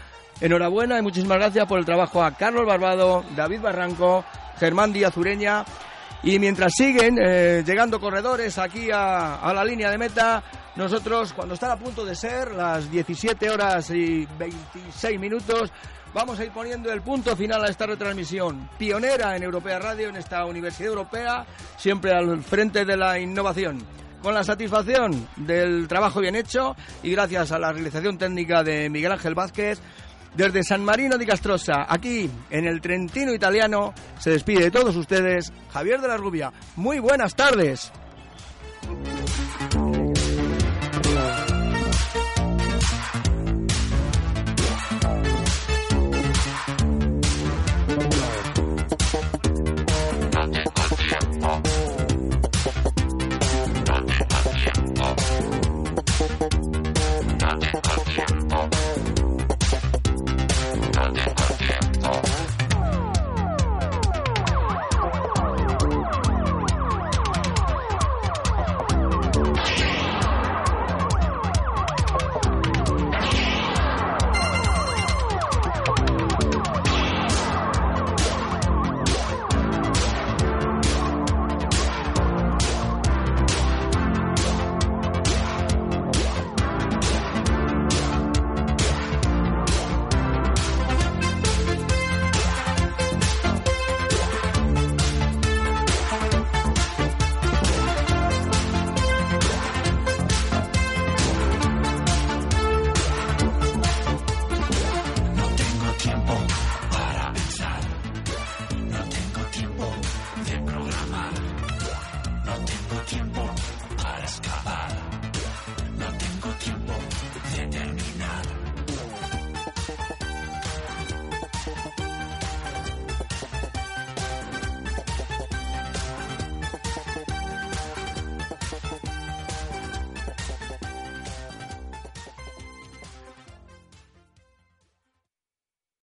[0.40, 4.24] Enhorabuena y muchísimas gracias por el trabajo a Carlos Barbado, David Barranco,
[4.60, 5.64] Germán Díaz Ureña.
[6.22, 10.44] Y mientras siguen eh, llegando corredores aquí a, a la línea de meta,
[10.76, 15.72] nosotros, cuando están a punto de ser las 17 horas y 26 minutos,
[16.12, 18.68] vamos a ir poniendo el punto final a esta retransmisión.
[18.78, 21.46] Pionera en Europea Radio, en esta Universidad Europea,
[21.76, 23.82] siempre al frente de la innovación.
[24.22, 29.12] Con la satisfacción del trabajo bien hecho y gracias a la realización técnica de Miguel
[29.12, 29.80] Ángel Vázquez,
[30.34, 35.52] desde San Marino di Castrosa, aquí en el Trentino italiano, se despide de todos ustedes
[35.72, 36.52] Javier de la Rubia.
[36.76, 37.90] Muy buenas tardes.